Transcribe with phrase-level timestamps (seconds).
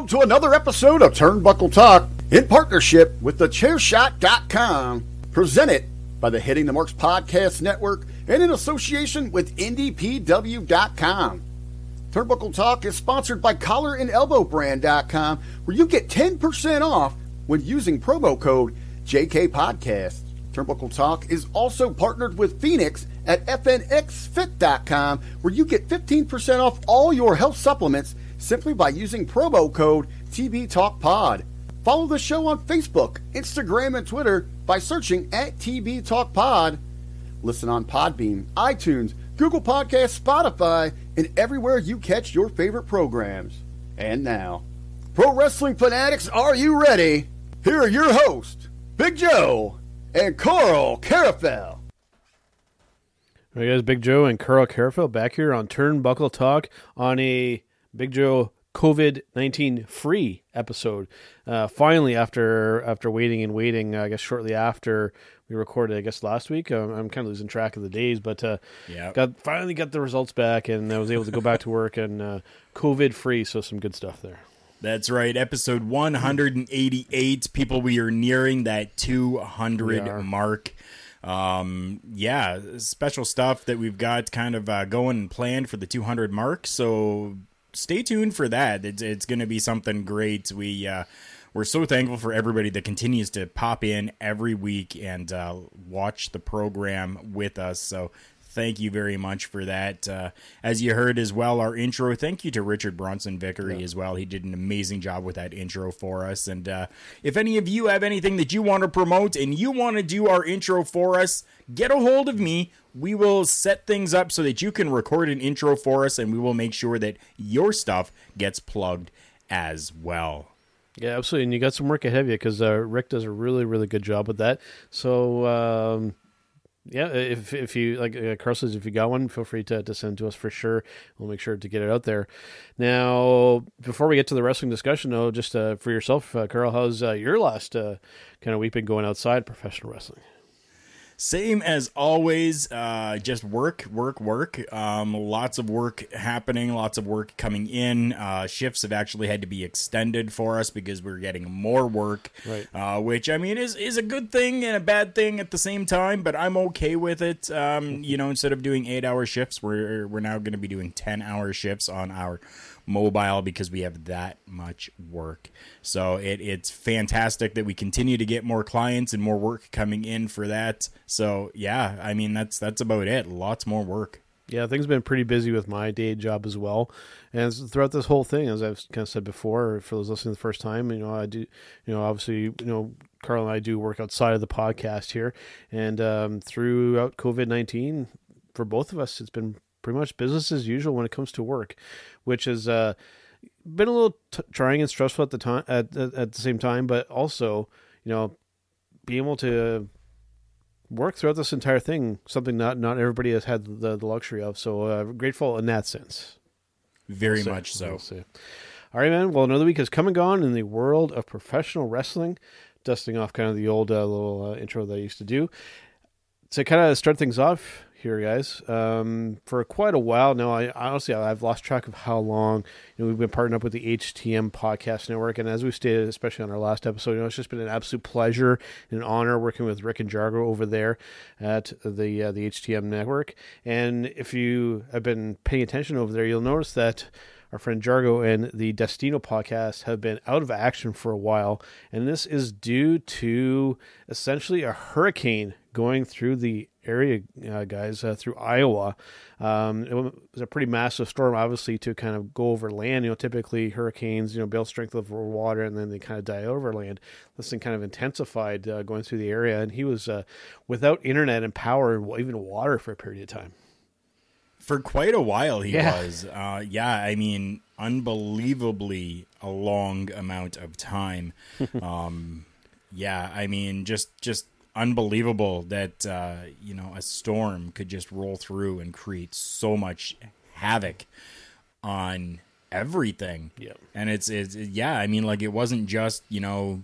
[0.00, 5.84] Welcome to another episode of Turnbuckle Talk in partnership with thechairshot.com, presented
[6.22, 11.42] by the Hitting the Marks Podcast Network and in association with indypw.com.
[12.12, 17.12] Turnbuckle Talk is sponsored by collarandelbowbrand.com, where you get 10% off
[17.46, 20.20] when using promo code JKPodcast.
[20.54, 27.12] Turnbuckle Talk is also partnered with Fenix at FNXFit.com, where you get 15% off all
[27.12, 31.44] your health supplements simply by using promo code TBTalkPod.
[31.84, 36.78] Follow the show on Facebook, Instagram, and Twitter by searching at TB Talk Pod.
[37.42, 43.62] Listen on Podbean, iTunes, Google Podcasts, Spotify, and everywhere you catch your favorite programs.
[43.96, 44.62] And now,
[45.14, 47.28] pro wrestling fanatics, are you ready?
[47.64, 49.78] Here are your hosts, Big Joe
[50.14, 51.78] and Karl Karufel.
[53.56, 57.62] All right, guys, Big Joe and Karl Karufel back here on Turnbuckle Talk on a
[57.94, 61.08] Big Joe COVID nineteen free episode.
[61.46, 65.12] Uh, finally, after after waiting and waiting, I guess shortly after
[65.48, 66.70] we recorded, I guess last week.
[66.70, 68.58] Um, I'm kind of losing track of the days, but uh,
[68.88, 69.12] Yeah.
[69.12, 71.96] got finally got the results back, and I was able to go back to work
[71.96, 72.40] and uh,
[72.76, 73.42] COVID free.
[73.44, 74.38] So some good stuff there.
[74.80, 75.36] That's right.
[75.36, 77.52] Episode 188.
[77.52, 80.72] People, we are nearing that 200 mark.
[81.22, 85.86] Um, yeah, special stuff that we've got kind of uh, going and planned for the
[85.86, 86.66] 200 mark.
[86.66, 87.36] So
[87.72, 88.84] stay tuned for that.
[88.84, 90.52] It's, it's going to be something great.
[90.52, 91.04] We, uh,
[91.52, 95.56] we're so thankful for everybody that continues to pop in every week and uh,
[95.88, 97.80] watch the program with us.
[97.80, 98.12] So
[98.50, 100.08] thank you very much for that.
[100.08, 100.30] Uh,
[100.62, 102.14] as you heard as well, our intro.
[102.14, 104.16] Thank you to Richard Bronson Vickery as well.
[104.16, 106.48] He did an amazing job with that intro for us.
[106.48, 106.86] And uh,
[107.22, 110.02] if any of you have anything that you want to promote and you want to
[110.02, 112.72] do our intro for us, get a hold of me.
[112.92, 116.32] We will set things up so that you can record an intro for us, and
[116.32, 119.12] we will make sure that your stuff gets plugged
[119.48, 120.48] as well.
[120.96, 121.44] Yeah, absolutely.
[121.44, 123.86] And you got some work ahead of you because uh, Rick does a really, really
[123.86, 124.60] good job with that.
[124.90, 126.14] So, um,
[126.86, 129.94] yeah, if if you like uh, Karl if you got one, feel free to, to
[129.94, 130.82] send to us for sure.
[131.18, 132.26] We'll make sure to get it out there.
[132.78, 136.72] Now, before we get to the wrestling discussion, though, just uh, for yourself, uh, Karl,
[136.72, 137.96] how's uh, your last uh,
[138.40, 140.22] kind of week been going outside professional wrestling?
[141.22, 144.58] Same as always, uh, just work, work, work.
[144.72, 148.14] Um, lots of work happening, lots of work coming in.
[148.14, 152.30] Uh, shifts have actually had to be extended for us because we're getting more work,
[152.48, 152.66] Right.
[152.74, 155.58] uh, which I mean is is a good thing and a bad thing at the
[155.58, 156.22] same time.
[156.22, 157.50] But I'm okay with it.
[157.50, 160.68] Um, you know, instead of doing eight hour shifts, we're we're now going to be
[160.68, 162.40] doing ten hour shifts on our
[162.86, 165.50] mobile because we have that much work.
[165.82, 170.04] So it, it's fantastic that we continue to get more clients and more work coming
[170.04, 170.88] in for that.
[171.06, 173.26] So yeah, I mean that's that's about it.
[173.26, 174.22] Lots more work.
[174.50, 176.90] Yeah, things have been pretty busy with my day job as well.
[177.32, 180.40] And throughout this whole thing, as I've kind of said before, for those listening the
[180.40, 183.78] first time, you know, I do, you know, obviously, you know, Karl and I do
[183.78, 185.32] work outside of the podcast here.
[185.70, 188.08] And um, throughout COVID 19,
[188.54, 191.42] for both of us, it's been pretty much business as usual when it comes to
[191.42, 191.74] work,
[192.24, 192.94] which has uh,
[193.64, 196.58] been a little t- trying and stressful at the time, at, at, at the same
[196.58, 197.68] time, but also,
[198.04, 198.36] you know,
[199.06, 199.88] being able to
[200.90, 204.58] work throughout this entire thing, something not not everybody has had the, the luxury of.
[204.58, 206.38] So uh, grateful in that sense.
[207.08, 207.98] Very We'll much so.
[208.10, 208.24] We'll.
[208.92, 209.32] All right, man.
[209.32, 212.38] Well, another week has come and gone in the world of professional wrestling.
[212.82, 215.50] Dusting off kind of the old uh, little uh, intro that I used to do.
[216.50, 218.62] To kind of start things off here, guys.
[218.68, 222.64] Um, for quite a while now, I honestly I've lost track of how long
[222.96, 226.08] you know, we've been partnering up with the HTM Podcast Network, and as we stated,
[226.08, 228.58] especially on our last episode, you know, it's just been an absolute pleasure
[228.90, 230.96] and an honor working with Rick and Jargo over there
[231.38, 233.34] at the uh, the HTM Network.
[233.64, 237.10] And if you have been paying attention over there, you'll notice that
[237.52, 241.60] our friend Jargo and the Destino podcast have been out of action for a while,
[241.92, 243.76] and this is due to
[244.08, 248.96] essentially a hurricane going through the area, uh, guys, uh, through Iowa.
[249.38, 253.04] Um, it was a pretty massive storm, obviously, to kind of go over land.
[253.04, 256.24] You know, typically hurricanes, you know, build strength over water and then they kind of
[256.24, 257.00] die over land.
[257.36, 260.22] This thing kind of intensified uh, going through the area, and he was uh,
[260.68, 263.52] without internet and power and even water for a period of time.
[264.58, 266.02] For quite a while, he Yeah.
[266.02, 266.26] was.
[266.26, 271.32] Uh, yeah, I mean, unbelievably a long amount of time.
[271.82, 272.44] um,
[272.92, 274.46] yeah, I mean, just just
[274.80, 280.16] unbelievable that uh, you know a storm could just roll through and create so much
[280.54, 281.04] havoc
[281.84, 282.40] on
[282.72, 283.50] everything.
[283.58, 286.82] Yeah, And it's it's yeah, I mean, like it wasn't just you know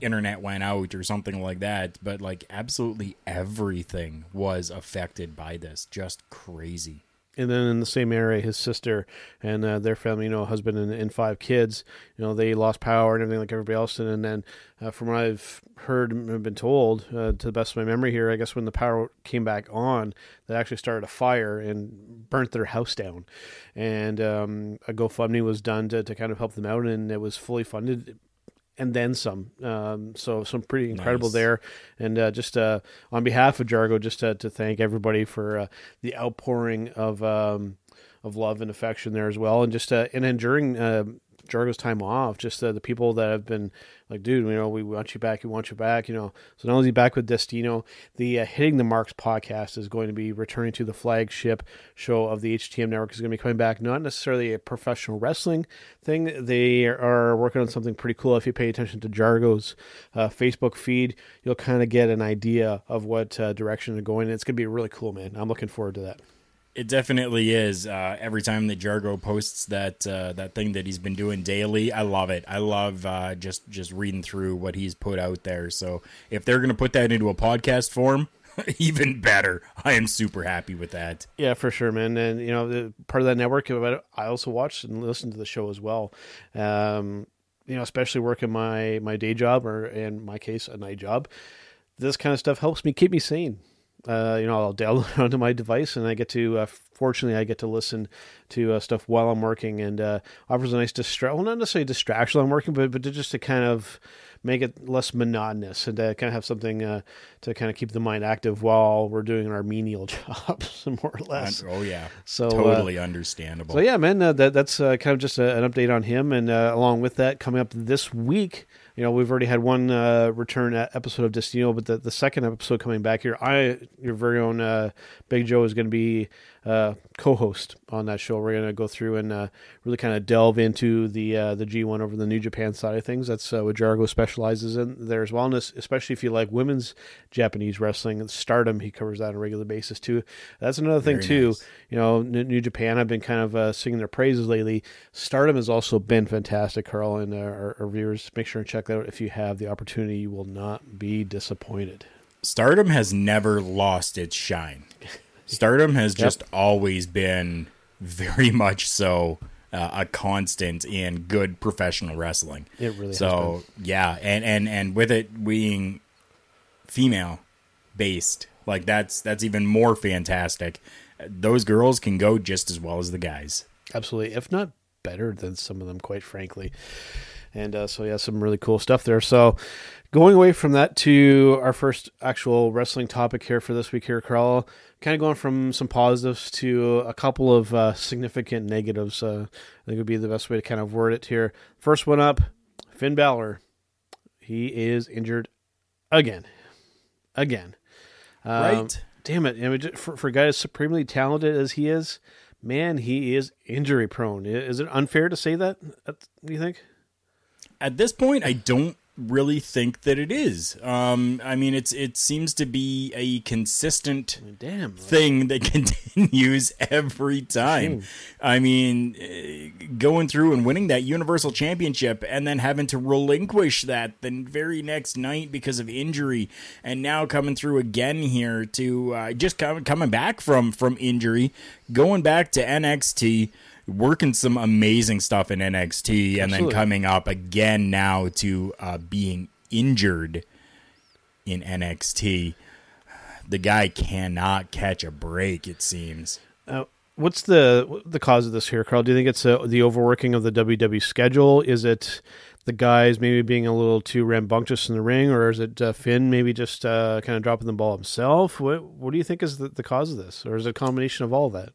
[0.00, 5.86] internet went out or something like that, but like absolutely everything was affected by this.
[5.90, 7.02] Just crazy.
[7.36, 9.06] And then in the same area, his sister
[9.42, 11.82] and uh, their family, you know, husband and, and five kids,
[12.16, 13.98] you know, they lost power and everything like everybody else.
[13.98, 14.44] And, and then,
[14.80, 18.10] uh, from what I've heard and been told, uh, to the best of my memory
[18.10, 20.12] here, I guess when the power came back on,
[20.46, 23.24] they actually started a fire and burnt their house down.
[23.74, 27.20] And um, a GoFundMe was done to, to kind of help them out, and it
[27.20, 28.18] was fully funded
[28.78, 29.50] and then some.
[29.62, 31.34] Um, so some pretty incredible Nice.
[31.34, 31.60] there.
[31.98, 32.80] And uh, just uh,
[33.10, 35.66] on behalf of Jargo, just to, to thank everybody for uh,
[36.00, 37.76] the outpouring of um,
[38.24, 39.62] of love and affection there as well.
[39.62, 41.04] And just uh, and then during uh,
[41.48, 43.70] Jargo's time off, just uh, the people that have been
[44.08, 46.32] like, dude, you know, we want you back, we want you back, you know.
[46.56, 47.84] So only is back with Destino,
[48.16, 51.62] the uh, Hitting the Marks podcast is going to be returning to the flagship
[51.94, 53.12] show of the HTM network.
[53.12, 55.66] is going to be coming back, not necessarily a professional wrestling
[56.02, 56.44] thing.
[56.44, 58.36] They are working on something pretty cool.
[58.36, 59.76] If you pay attention to Jargo's
[60.14, 64.28] uh, Facebook feed, you'll kind of get an idea of what uh, direction they're going.
[64.28, 65.32] It's going to be really cool, man.
[65.36, 66.20] I'm looking forward to that.
[66.74, 67.86] It definitely is.
[67.86, 71.92] Uh, every time that Jargo posts that uh, that thing that he's been doing daily,
[71.92, 72.44] I love it.
[72.48, 75.68] I love uh, just just reading through what he's put out there.
[75.68, 78.28] So if they're gonna put that into a podcast form,
[78.78, 79.62] even better.
[79.84, 81.26] I am super happy with that.
[81.36, 82.16] Yeah, for sure, man.
[82.16, 85.46] And you know, the, part of that network, I also watch and listen to the
[85.46, 86.12] show as well.
[86.54, 87.26] Um,
[87.66, 91.28] you know, especially working my my day job or in my case a night job.
[91.98, 93.60] This kind of stuff helps me keep me sane.
[94.06, 96.58] Uh, you know, I'll download it onto my device, and I get to.
[96.58, 98.08] Uh, fortunately, I get to listen
[98.50, 100.20] to uh, stuff while I'm working, and uh,
[100.50, 101.36] offers a nice distraction.
[101.36, 104.00] Well, not necessarily distraction while I'm working, but but just to kind of
[104.44, 107.00] make it less monotonous and to kind of have something uh,
[107.42, 110.06] to kind of keep the mind active while we're doing our menial
[110.46, 111.62] jobs, more or less.
[111.68, 113.74] oh yeah, So, uh, totally understandable.
[113.74, 116.32] So yeah, man, uh, that that's uh, kind of just a, an update on him,
[116.32, 118.66] and uh, along with that, coming up this week,
[118.96, 122.10] you know, we've already had one uh, return e- episode of Destino, but the, the
[122.10, 124.90] second episode coming back here, I your very own uh,
[125.28, 126.28] Big Joe is going to be
[126.64, 128.38] uh, co-host on that show.
[128.38, 129.48] We're going to go through and uh,
[129.84, 133.04] really kind of delve into the uh, the G1 over the New Japan side of
[133.04, 133.26] things.
[133.26, 136.94] That's uh, what Jargo specializes in there as well, and especially if you like women's
[137.30, 140.22] Japanese wrestling, Stardom, he covers that on a regular basis too.
[140.60, 141.46] That's another thing Very too.
[141.48, 141.64] nice.
[141.90, 144.82] You know, New Japan I've been kind of uh, singing their praises lately.
[145.10, 148.30] Stardom has also been fantastic, Karl, and uh, our, our viewers.
[148.36, 150.18] Make sure and check that out if you have the opportunity.
[150.18, 152.06] You will not be disappointed.
[152.42, 154.84] Stardom has never lost its shine.
[155.52, 157.66] Stardom has just always been
[158.00, 159.38] very much so
[159.72, 162.66] uh, a constant in good professional wrestling.
[162.78, 166.00] It really so yeah, and and and with it being
[166.86, 167.40] female
[167.96, 170.80] based, like that's that's even more fantastic.
[171.26, 173.64] Those girls can go just as well as the guys.
[173.94, 174.70] Absolutely, if not
[175.02, 176.72] better than some of them, quite frankly.
[177.54, 179.20] And uh, so, yeah, some really cool stuff there.
[179.20, 179.56] So,
[180.10, 184.20] going away from that to our first actual wrestling topic here for this week, here,
[184.20, 184.66] Karl,
[185.02, 189.22] kind of going from some positives to a couple of uh, significant negatives.
[189.22, 191.52] Uh, I think would be the best way to kind of word it here.
[191.78, 192.40] First one up
[192.94, 193.60] Finn Balor.
[194.40, 195.48] He is injured
[196.10, 196.44] again.
[197.34, 197.74] Again.
[198.44, 199.04] Um, Right.
[199.24, 199.56] Damn it.
[199.64, 202.18] I mean, for, for a guy as supremely talented as he is,
[202.60, 204.46] man, he is injury prone.
[204.46, 205.76] Is it unfair to say that?
[206.06, 206.12] uh,
[206.44, 206.82] Do you think?
[207.80, 210.76] At this point, I don't really think that it is.
[210.82, 214.94] Um, I mean, it's it seems to be a consistent Damn.
[214.94, 215.64] thing that
[216.14, 218.02] continues every time.
[218.40, 223.82] I mean, eh, going through and winning that Universal Championship and then having to relinquish
[223.82, 226.48] that the very next night because of injury,
[226.82, 231.52] and now coming through again here to uh, just com- coming back from from injury,
[231.92, 233.50] going back to NXT.
[233.86, 239.48] Working some amazing stuff in NXT, and then coming up again now to uh, being
[239.70, 240.44] injured
[241.44, 242.54] in NXT
[243.48, 245.66] the guy cannot catch a break.
[245.66, 246.40] It seems.
[246.66, 246.84] Uh,
[247.16, 249.02] what's the the cause of this here, Karl?
[249.02, 251.60] Do you think it's uh, the overworking of the WWE schedule?
[251.62, 252.22] Is it
[252.64, 255.92] the guys maybe being a little too rambunctious in the ring, or is it uh,
[255.92, 258.60] Finn maybe just uh, kind of dropping the ball himself?
[258.60, 260.72] What What do you think is the, the cause of this, or is it a
[260.72, 261.72] combination of all that?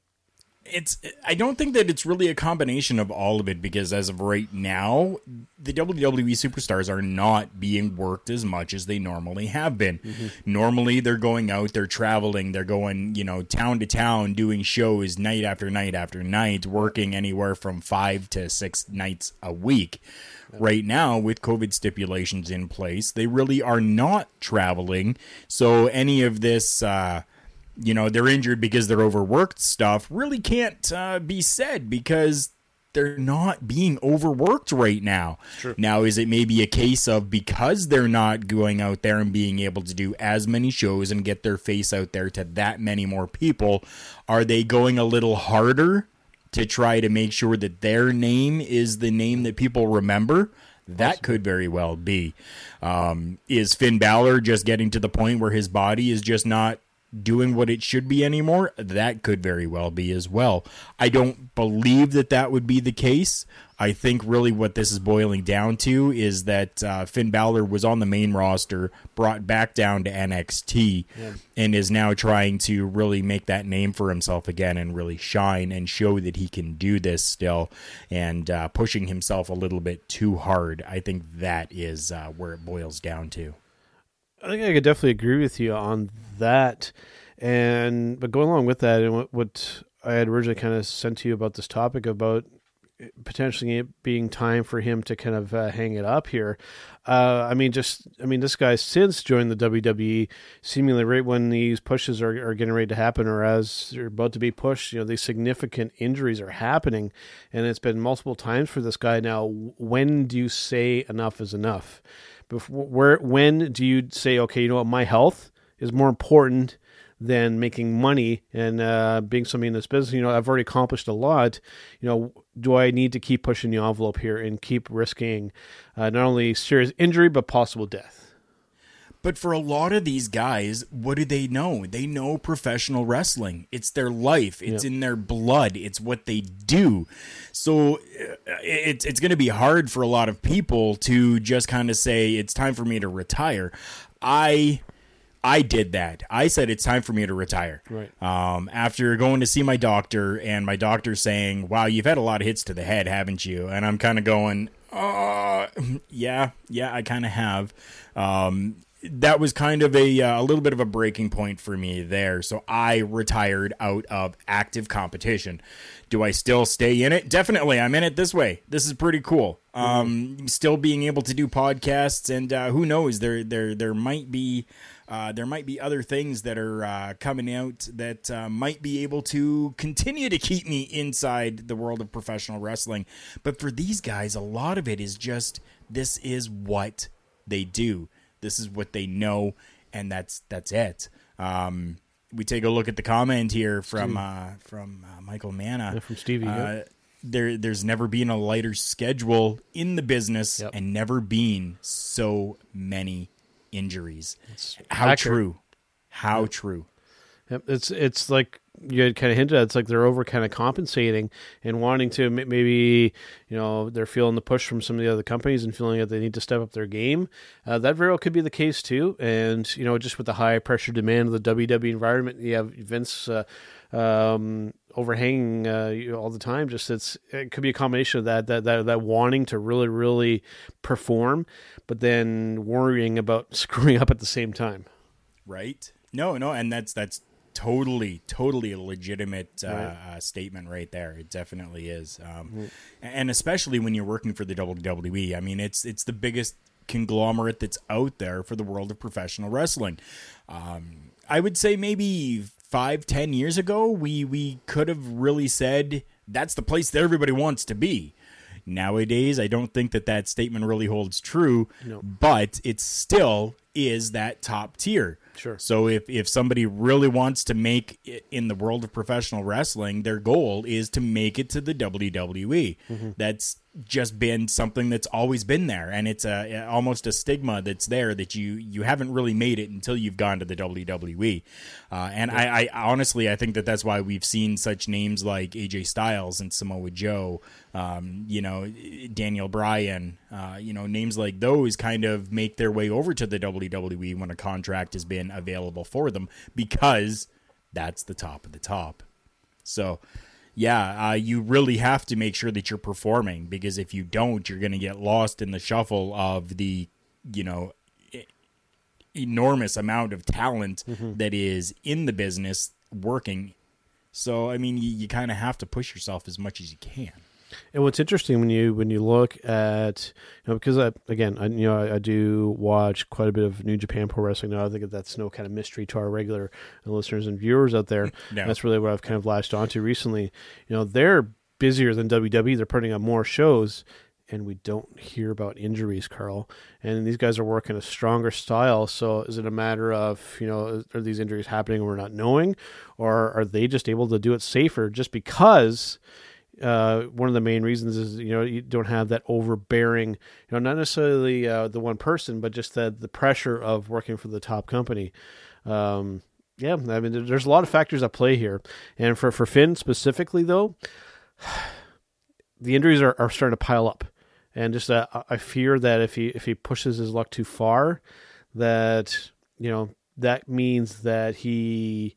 [0.72, 0.98] It's.
[1.26, 4.22] I don't think that it's really a combination of all of it because as of
[4.22, 5.18] right now,
[5.58, 10.00] the WWE superstars are not being worked as much as they normally have been.
[10.46, 15.18] Normally, they're going out, they're traveling, they're going, you know, town to town, doing shows
[15.18, 20.02] night after night after night, working anywhere from five to six nights a week.
[20.54, 25.18] Right now, with COVID stipulations in place, they really are not traveling.
[25.48, 27.24] So, any of this, uh,
[27.80, 32.52] you know, they're injured because they're overworked stuff really can't uh, be said because
[32.94, 35.38] they're not being overworked right now.
[35.78, 39.60] Now, is it maybe a case of because they're not going out there and being
[39.60, 43.06] able to do as many shows and get their face out there to that many
[43.06, 43.84] more people,
[44.28, 46.08] are they going a little harder
[46.54, 50.50] to try to make sure that their name is the name that people remember?
[50.88, 52.34] That could very well be.
[52.82, 56.80] Um, is Finn Balor just getting to the point where his body is just not
[57.24, 58.74] doing what it should be anymore?
[58.78, 60.66] That could very well be as well.
[61.00, 63.46] I don't believe that that would be the case.
[63.80, 67.86] I think really what this is boiling down to is that uh, Finn Balor was
[67.86, 71.06] on the main roster, brought back down to NXT,
[71.56, 75.72] and is now trying to really make that name for himself again and really shine
[75.72, 77.70] and show that he can do this still
[78.10, 80.84] and uh, pushing himself a little bit too hard.
[80.88, 83.54] I think that is uh, where it boils down to.
[84.44, 86.92] I think I could definitely agree with you on that.
[87.38, 91.20] And but going along with that, and what, what I had originally kind of sent
[91.20, 92.46] to you about this topic about
[93.24, 96.58] potentially it being time for him to kind of uh, hang it up here.
[97.08, 100.28] Uh, I mean, just I mean, this guy since joined the WWE,
[100.62, 104.34] seemingly right when these pushes are, are getting ready to happen, or as they're about
[104.34, 107.14] to be pushed, you know, these significant injuries are happening,
[107.54, 109.22] and it's been multiple times for this guy.
[109.22, 112.02] Now, when do you say enough is enough?
[112.50, 115.50] Before, where when do you say, okay, you know what, my health
[115.80, 116.78] is more important
[117.20, 120.14] than making money and uh, being somebody in this business.
[120.14, 121.60] You know, I've already accomplished a lot.
[122.00, 125.52] You know, do I need to keep pushing the envelope here and keep risking
[125.96, 128.24] uh, not only serious injury but possible death?
[129.24, 131.86] But for a lot of these guys, what do they know?
[131.86, 133.68] They know professional wrestling.
[133.72, 134.62] It's their life.
[134.62, 134.90] It's Yeah.
[134.92, 135.76] in their blood.
[135.76, 137.08] It's what they do.
[137.52, 138.00] So uh,
[138.64, 141.98] it's it's going to be hard for a lot of people to just kind of
[141.98, 143.72] say it's time for me to retire.
[144.22, 144.82] I
[145.48, 146.24] I did that.
[146.30, 147.82] I said it's time for me to retire.
[147.90, 148.12] Right.
[148.22, 152.22] Um, after going to see my doctor and my doctor saying, "Wow, you've had a
[152.22, 155.68] lot of hits to the head, haven't you?" And I'm kind of going, "Uh,
[156.10, 157.74] yeah, yeah, I kind of have."
[158.16, 161.78] Um, that was kind of a uh, a little bit of a breaking point for
[161.78, 162.42] me there.
[162.42, 165.62] So I retired out of active competition.
[166.10, 167.30] Do I still stay in it?
[167.30, 168.64] Definitely, I'm in it this way.
[168.68, 169.60] This is pretty cool.
[169.74, 174.32] Um, still being able to do podcasts, and uh, who knows, there there there might
[174.32, 174.66] be.
[175.08, 179.04] Uh, there might be other things that are uh, coming out that uh, might be
[179.04, 183.06] able to continue to keep me inside the world of professional wrestling.
[183.44, 187.08] But for these guys, a lot of it is just this is what
[187.48, 188.10] they do.
[188.42, 189.56] This is what they know,
[189.94, 191.08] and that's that's it.
[191.40, 191.98] Um,
[192.34, 196.00] we take a look at the comment here from uh, from uh, Michael Manna Yeah,
[196.02, 196.84] from Stevie, yeah.
[197.24, 200.72] There, there's never been a lighter schedule in the business, Yep.
[200.74, 203.30] and never been so many
[203.72, 204.38] injuries.
[204.90, 205.18] How accurate.
[205.18, 205.60] true?
[206.10, 206.86] How true?
[207.50, 209.64] Yep, it's it's like you had kind of hinted at.
[209.64, 211.30] It's like they're over kind of compensating
[211.64, 213.14] and wanting to maybe
[213.48, 216.10] you know they're feeling the push from some of the other companies and feeling that
[216.10, 217.30] they need to step up their game.
[217.66, 219.16] Uh, that very well could be the case too.
[219.20, 222.72] And you know just with the high pressure demand of the WWE environment, you have
[222.72, 223.30] Vince.
[223.30, 223.44] Uh,
[223.94, 226.68] um, overhanging uh, you all the time.
[226.68, 229.88] Just it's it could be a combination of that that that that wanting to really
[229.88, 230.44] really
[230.82, 231.46] perform,
[231.86, 234.86] but then worrying about screwing up at the same time.
[235.46, 235.92] right?
[236.14, 237.22] No, no, and that's that's
[237.54, 240.16] totally, totally a legitimate uh, Right.
[240.16, 241.12] uh, statement right there.
[241.18, 242.70] It definitely is, um,
[243.02, 245.36] and especially when you're working for the WWE.
[245.36, 246.56] I mean, it's it's the biggest
[246.88, 250.00] conglomerate that's out there for the world of professional wrestling.
[250.48, 256.04] Um, I would say maybe five, ten years ago, we we could have really said
[256.28, 258.14] that's the place that everybody wants to be.
[258.66, 261.70] Nowadays, I don't think that that statement really holds true,
[262.04, 265.20] but it's still is that top tier.
[265.36, 265.58] Sure.
[265.60, 270.04] So if if somebody really wants to make it in the world of professional wrestling,
[270.04, 272.78] their goal is to make it to the WWE.
[273.18, 277.86] That's just been something that's always been there, and it's a almost a stigma that's
[277.86, 281.44] there that you you haven't really made it until you've gone to the WWE.
[281.92, 285.52] Uh, and I, I honestly I think that that's why we've seen such names like
[285.52, 287.42] AJ Styles and Samoa Joe,
[287.76, 288.68] um, you know
[289.14, 293.28] Daniel Bryan, uh, you know names like those kind of make their way over to
[293.28, 297.28] the WWE when a contract has been available for them because
[297.74, 299.04] that's the top of the top.
[299.64, 300.00] So,
[300.56, 304.48] yeah, uh, you really have to make sure that you're performing because if you don't,
[304.50, 306.90] you're going to get lost in the shuffle of the,
[307.34, 307.74] you know,
[309.14, 310.84] enormous amount of talent
[311.18, 313.54] that is in the business working.
[314.12, 316.78] So, I mean, you, you kind of have to push yourself as much as you
[316.80, 317.12] can.
[317.74, 320.14] And what's interesting when you when you look at
[320.46, 323.44] you know because I, again I you know I, I do watch quite a bit
[323.44, 325.98] of New Japan Pro Wrestling now I think that that's no kind of mystery to
[326.00, 326.52] our regular
[326.86, 328.12] listeners and viewers out there.
[328.32, 328.46] No.
[328.46, 330.32] That's really what I've kind of latched onto recently.
[330.68, 332.56] You know they're busier than WWE.
[332.58, 333.84] They're putting on more shows,
[334.30, 336.50] and we don't hear about injuries, Karl.
[336.84, 338.86] And these guys are working a stronger style.
[338.88, 342.14] So is it a matter of you know are these injuries happening and we're not
[342.14, 342.56] knowing,
[342.98, 346.00] or are they just able to do it safer just because?
[346.62, 350.18] Uh, one of the main reasons is you know you don't have that overbearing, you
[350.52, 354.28] know, not necessarily uh, the one person, but just the the pressure of working for
[354.28, 355.12] the top company.
[355.66, 356.22] Um,
[356.58, 358.62] yeah, I mean, there's a lot of factors at play here,
[358.98, 360.76] and for for Finn specifically, though,
[362.60, 364.04] the injuries are, are starting to pile up,
[364.56, 368.02] and just uh, I fear that if he if he pushes his luck too far,
[368.56, 372.16] that you know that means that he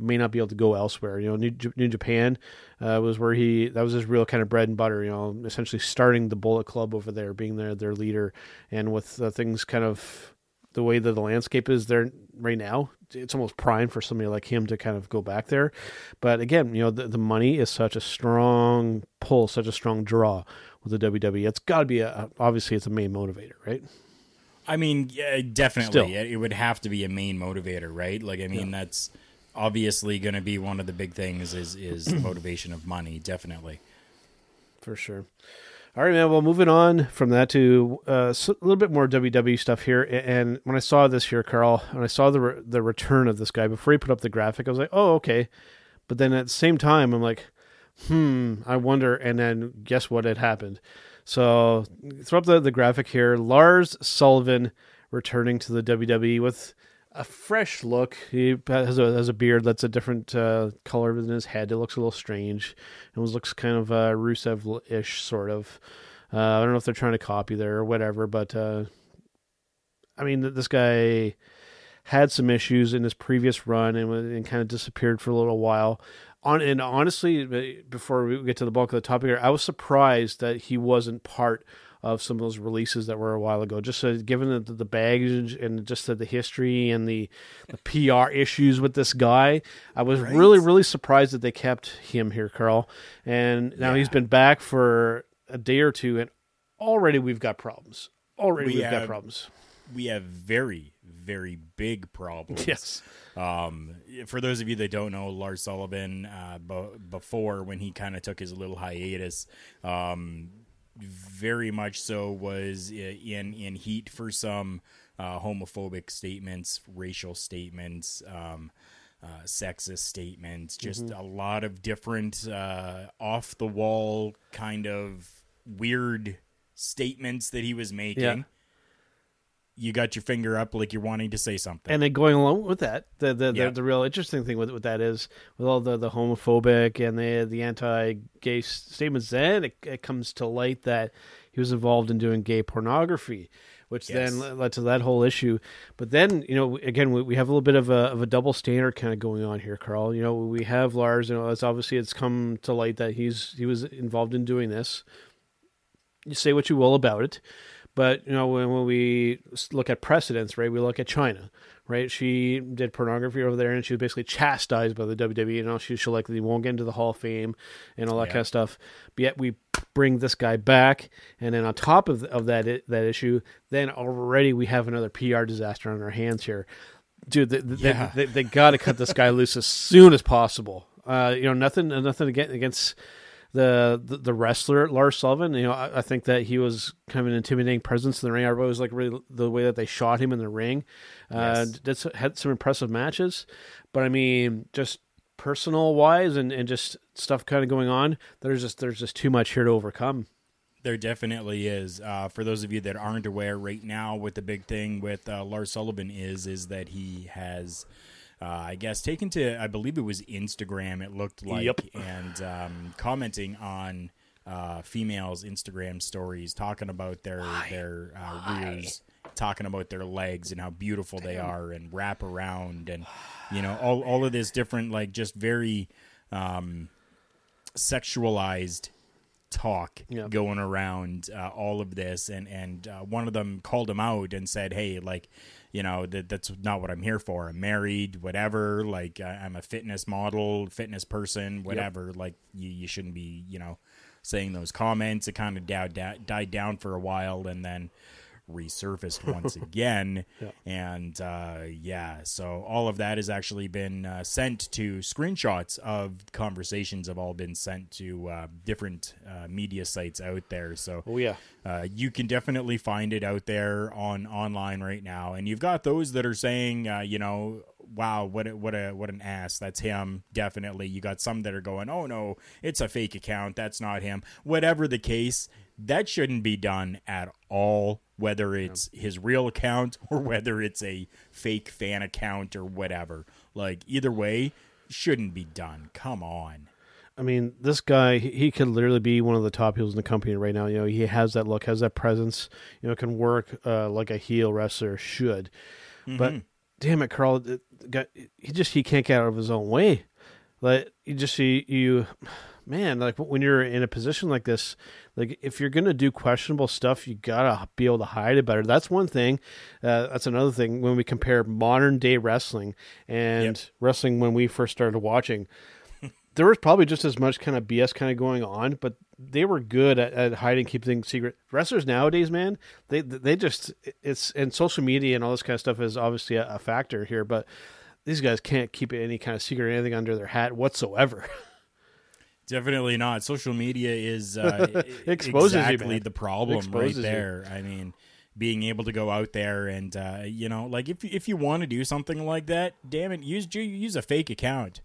[0.00, 1.20] may not be able to go elsewhere.
[1.20, 2.38] You know, New, J- New Japan
[2.80, 5.04] uh, was where he that was his real kind of bread and butter.
[5.04, 8.32] You know, essentially starting the Bullet Club over there, being their their leader,
[8.70, 10.34] and with uh, things kind of
[10.72, 14.44] the way that the landscape is there right now, it's almost prime for somebody like
[14.44, 15.72] him to kind of go back there.
[16.20, 20.04] But again, you know, the, the money is such a strong pull, such a strong
[20.04, 20.44] draw
[20.84, 21.48] with the WWE.
[21.48, 23.82] It's got to be a obviously it's a main motivator, right?
[24.68, 26.06] I mean, yeah, definitely, Still.
[26.06, 28.22] it, it would have to be a main motivator, right?
[28.22, 29.10] Like, I mean, that's
[29.60, 33.18] obviously going to be one of the big things is is the motivation of money,
[33.18, 33.80] definitely.
[34.80, 35.26] for sure.
[35.96, 36.30] All right, man.
[36.30, 40.02] Well, moving on from that to uh, a little bit more WWE stuff here.
[40.04, 43.38] And when I saw this here, Karl, when I saw the re- the return of
[43.38, 45.48] this guy before he put up the graphic, I was like, oh, okay.
[46.08, 47.44] But then at the same time, I'm like,
[48.06, 49.14] hmm, I wonder.
[49.16, 50.80] And then guess what had happened?
[51.24, 51.84] So
[52.24, 53.36] throw up the, the graphic here.
[53.36, 54.70] Lars Sullivan
[55.10, 56.72] returning to the WWE with
[57.12, 58.16] a fresh look.
[58.30, 61.72] He has a, has a beard that's a different uh, color than his head.
[61.72, 62.76] It looks a little strange.
[63.14, 65.80] It was, looks kind of uh, Rusev-ish, sort of.
[66.32, 68.84] Uh, I don't know if they're trying to copy there or whatever, but uh,
[70.16, 71.34] I mean, this guy
[72.04, 75.58] had some issues in his previous run and, and kind of disappeared for a little
[75.58, 76.00] while.
[76.42, 77.44] On and honestly,
[77.88, 80.78] before we get to the bulk of the topic here, I was surprised that he
[80.78, 81.66] wasn't part
[82.02, 83.80] of some of those releases that were a while ago.
[83.80, 87.28] Just uh, given the, the baggage and just the, the history and the,
[87.68, 89.62] the PR issues with this guy,
[89.94, 92.88] I was really really surprised that they kept him here, Karl.
[93.26, 96.30] And now he's been back for a day or two, and
[96.78, 98.10] already we've got problems.
[98.38, 99.48] Already We we have got problems.
[99.94, 102.66] We have very, very big problems.
[102.66, 103.02] Yes.
[103.36, 107.90] Um, for those of you that don't know, Lars Sullivan, uh, b- before when he
[107.90, 109.46] kind of took his little hiatus,
[109.82, 110.50] um,
[111.02, 114.80] very much so was in in heat for some
[115.18, 118.70] uh, homophobic statements, racial statements, um,
[119.22, 125.28] uh, sexist statements, just a lot of different uh, off the wall kind of
[125.66, 126.38] weird
[126.74, 128.22] statements that he was making.
[129.82, 131.90] You got your finger up like you're wanting to say something.
[131.90, 133.64] And then going along with that, the the, Yeah.
[133.66, 137.18] the, the real interesting thing with with that is with all the, the homophobic and
[137.18, 141.12] the the anti gay statements, then it, it comes to light that
[141.50, 143.48] he was involved in doing gay pornography,
[143.88, 144.32] which Yes.
[144.38, 145.58] then led to that whole issue.
[145.96, 148.26] But then you know again we, we have a little bit of a of a
[148.26, 150.14] double standard kind of going on here, Karl.
[150.14, 151.30] You know we have Lars.
[151.30, 154.68] You know it's obviously it's come to light that he's he was involved in doing
[154.68, 155.04] this.
[156.26, 157.40] You say what you will about it.
[157.94, 159.40] But you know, when, when we
[159.72, 160.70] look at precedents, right?
[160.70, 161.50] We look at Chyna,
[161.88, 162.10] right?
[162.10, 165.54] She did pornography over there, and she was basically chastised by the WWE.
[165.56, 167.54] You know, she she likely won't get into the Hall of Fame
[167.96, 168.32] and all that Yeah.
[168.32, 168.78] kind of stuff.
[169.16, 169.54] But yet we
[169.92, 174.52] bring this guy back, and then on top of of that that issue, then already
[174.52, 176.66] we have another PR disaster on our hands here,
[177.28, 177.50] dude.
[177.50, 178.12] They, Yeah.
[178.14, 180.86] they, they, they got to cut this guy loose as soon as possible.
[181.04, 182.94] Uh, you know, nothing nothing against against
[183.52, 185.54] the, the the wrestler Lars Sullivan.
[185.54, 188.32] You know, I, I think that he was kind of an intimidating presence in the
[188.32, 188.44] ring.
[188.44, 190.84] I always like really the way that they shot him in the ring.
[191.30, 192.06] Uh, Yes.
[192.14, 193.46] had some impressive matches,
[193.92, 195.00] but I mean, just
[195.36, 198.18] personal wise and, and just stuff kind of going on.
[198.40, 200.26] There's just there's just too much here to overcome.
[200.82, 202.00] There definitely is.
[202.00, 205.28] Uh, for those of you that aren't aware, right now, what the big thing with
[205.28, 207.84] uh, Lars Sullivan is, is that he has,
[208.42, 211.02] uh, I guess, taken to, I believe it was Instagram.
[211.04, 211.80] It looked like, Yep.
[211.94, 214.10] and um, commenting on
[214.46, 219.02] uh, females' Instagram stories, talking about their their uh, rears,
[219.34, 223.04] talking about their legs and how beautiful they are, and wrap around, and
[223.52, 225.88] you know, all all of this different, like, just very
[226.32, 226.88] um,
[227.76, 228.88] sexualized
[229.50, 230.28] talk Yeah.
[230.28, 234.32] going around uh, all of this and and uh, one of them called him out
[234.32, 235.28] and said hey like
[235.72, 237.48] you know that that's not what i'm here for.
[237.48, 238.84] I'm married whatever.
[238.84, 242.12] Like I, i'm a fitness model fitness person whatever.
[242.12, 243.78] Like you, you shouldn't be you know
[244.22, 245.26] saying those comments.
[245.28, 247.90] It kind of died, died down for a while and then
[248.50, 250.24] resurfaced once again
[250.66, 256.12] and uh, yeah so all of that has actually been uh, sent to screenshots of
[256.32, 261.16] conversations have all been sent to uh, different uh, media sites out there so Oh
[261.16, 265.58] yeah, uh, you can definitely find it out there on online right now, and you've
[265.58, 267.62] got those that are saying, uh, you know,
[267.94, 269.58] wow, what a, what a what an ass.
[269.58, 270.86] That's him, definitely.
[270.86, 273.56] You got some that are going, oh no, it's a fake account.
[273.56, 274.22] That's not him.
[274.44, 275.48] Whatever the case,
[275.86, 278.02] that shouldn't be done at all.
[278.16, 283.80] Whether it's his real account or whether it's a fake fan account or whatever, like
[283.86, 284.52] either way,
[284.88, 285.90] shouldn't be done.
[285.94, 286.68] Come on.
[287.16, 290.02] I mean, this guy, he could literally be one of the top heels in the
[290.02, 290.66] company right now.
[290.66, 292.48] You know, he has that look, has that presence,
[292.80, 295.50] you know, can work uh, like a heel wrestler should.
[296.16, 296.34] But
[296.78, 300.04] damn it, Karl, it got, he just, he can't get out of his own way.
[300.62, 302.06] Like, you just see, you,
[302.66, 304.76] man, like when you're in a position like this,
[305.16, 308.36] like if you're going to do questionable stuff, you got to be able to hide
[308.36, 308.62] it better.
[308.62, 309.40] That's one thing.
[309.82, 312.74] Uh, that's another thing when we compare modern day wrestling
[313.08, 313.58] and Yep.
[313.80, 315.46] wrestling when we first started watching
[316.34, 319.44] there was probably just as much kind of BS kind of going on, but they
[319.44, 321.36] were good at, at hiding, keeping things secret.
[321.50, 322.56] Wrestlers nowadays, man,
[322.88, 326.36] they they just it's and social media and all this kind of stuff is obviously
[326.36, 327.46] a, a factor here, but
[328.04, 331.26] these guys can't keep any kind of secret or anything under their hat whatsoever.
[332.50, 333.22] Definitely not.
[333.22, 336.02] Social media is uh, Exposes exactly man.
[336.02, 337.48] the problem Exposes right there.
[337.50, 337.94] I mean,
[338.36, 341.62] being able to go out there and uh, you know, like if if you want
[341.62, 344.82] to do something like that, damn it, use use a fake account.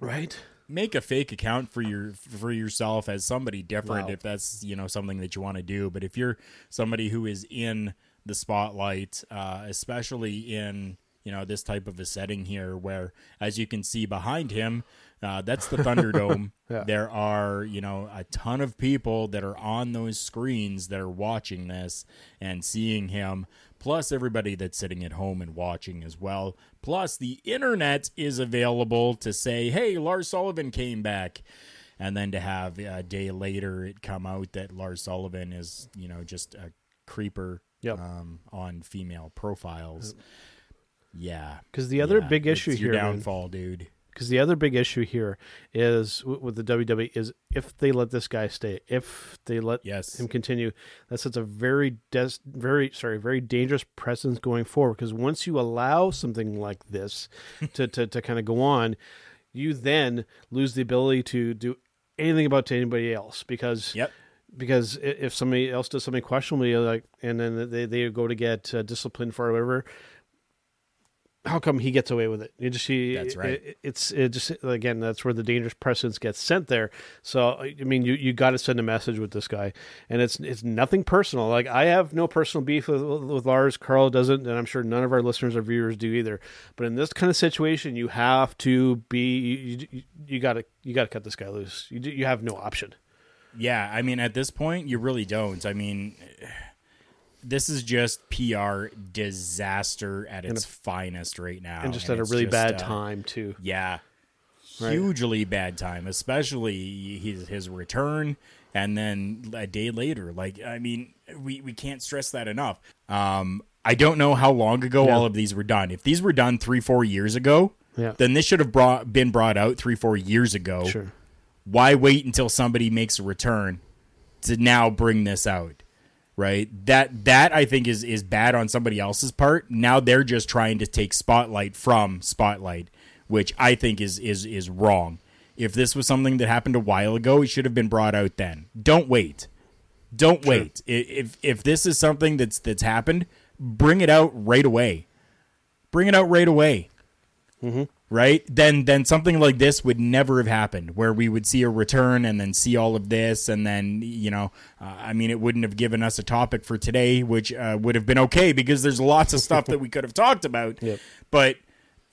[0.00, 0.36] right?
[0.66, 4.12] Make a fake account for your for yourself as somebody different Wow.
[4.14, 5.90] if that's you know something that you want to do.
[5.90, 6.38] But if you're
[6.70, 7.92] somebody who is in
[8.24, 13.58] the spotlight, uh, especially in you know this type of a setting here, where as
[13.58, 14.84] you can see behind him,
[15.24, 16.50] uh, that's the Thunderdome.
[16.70, 16.84] Yeah.
[16.86, 21.10] There are you know a ton of people that are on those screens that are
[21.10, 22.06] watching this
[22.40, 23.44] and seeing him.
[23.78, 26.56] Plus everybody that's sitting at home and watching as well.
[26.80, 31.42] Plus the internet is available to say, "Hey, Lars Sullivan came back."
[31.98, 36.08] and then to have a day later it come out that Lars Sullivan is, you
[36.08, 36.72] know, just a
[37.06, 38.00] creeper Yep.
[38.00, 40.14] um, on female profiles.
[41.12, 41.58] Yeah.
[41.70, 43.88] Because the other Yeah, big issue here, man- downfall, dude.
[44.14, 45.36] Because the other big issue here
[45.72, 50.18] is with the WWE is if they let this guy stay, if they let Yes.
[50.20, 50.70] him continue,
[51.08, 54.94] that sets a very des- very sorry very dangerous precedence going forward.
[54.94, 57.28] Because once you allow something like this
[57.74, 58.96] to to, to kind of go on,
[59.52, 61.76] you then lose the ability to do
[62.18, 64.12] anything about to anybody else because Yep.
[64.56, 68.34] because if somebody else does something questionable, you're like, and then they, they go to
[68.36, 69.84] get uh, disciplined for whatever.
[71.46, 72.54] How come he gets away with it?
[72.58, 73.62] You just see, That's right.
[73.62, 76.90] it- it's it just again that's where the dangerous precedence gets sent there.
[77.22, 79.74] So I mean, you you got to send a message with this guy,
[80.08, 81.48] and it's it's nothing personal.
[81.48, 83.76] Like I have no personal beef with, with Lars.
[83.76, 86.40] Karl doesn't, and I'm sure none of our listeners or viewers do either.
[86.76, 90.64] But in this kind of situation, you have to be you you, you got to
[90.82, 91.86] you got to cut this guy loose.
[91.90, 92.94] You you have no option.
[93.56, 95.64] Yeah, I mean, at this point, you really don't.
[95.64, 96.16] I mean,
[97.44, 102.44] this is just PR disaster at its finest right now, and just at a really
[102.44, 103.54] just, bad uh, time too.
[103.60, 103.98] Yeah,
[104.80, 104.92] Right.
[104.92, 108.36] hugely bad time, especially his his return,
[108.72, 110.32] and then a day later.
[110.32, 112.80] Like, I mean, we we can't stress that enough.
[113.08, 115.14] Um, I don't know how long ago Yeah.
[115.14, 115.90] all of these were done.
[115.90, 118.14] If these were done three four years ago, Yeah.
[118.16, 120.86] then this should have brought been brought out three four years ago.
[120.88, 121.12] Sure.
[121.64, 123.80] Why wait until somebody makes a return
[124.42, 125.82] to now bring this out
[126.36, 126.68] right?
[126.86, 129.70] That that i think is is bad on somebody else's part.
[129.70, 132.88] Now they're just trying to take spotlight from spotlight
[133.26, 135.18] which i think is is is wrong.
[135.56, 138.36] If this was something that happened a while ago it should have been brought out
[138.36, 138.66] then.
[138.80, 139.48] Don't wait.
[140.14, 140.82] Don't wait.
[140.86, 143.26] If if this is something that's that's happened
[143.58, 145.06] bring it out right away.
[145.90, 146.90] Bring it out right away
[147.64, 147.84] mm-hmm.
[148.14, 148.44] Right?
[148.48, 152.24] Then then something like this would never have happened where we would see a return
[152.24, 155.64] and then see all of this and then you know uh, i mean it wouldn't
[155.64, 159.00] have given us a topic for today which uh, would have been okay because there's
[159.00, 160.80] lots of stuff that we could have talked about.
[160.82, 161.00] Yep.
[161.30, 161.56] but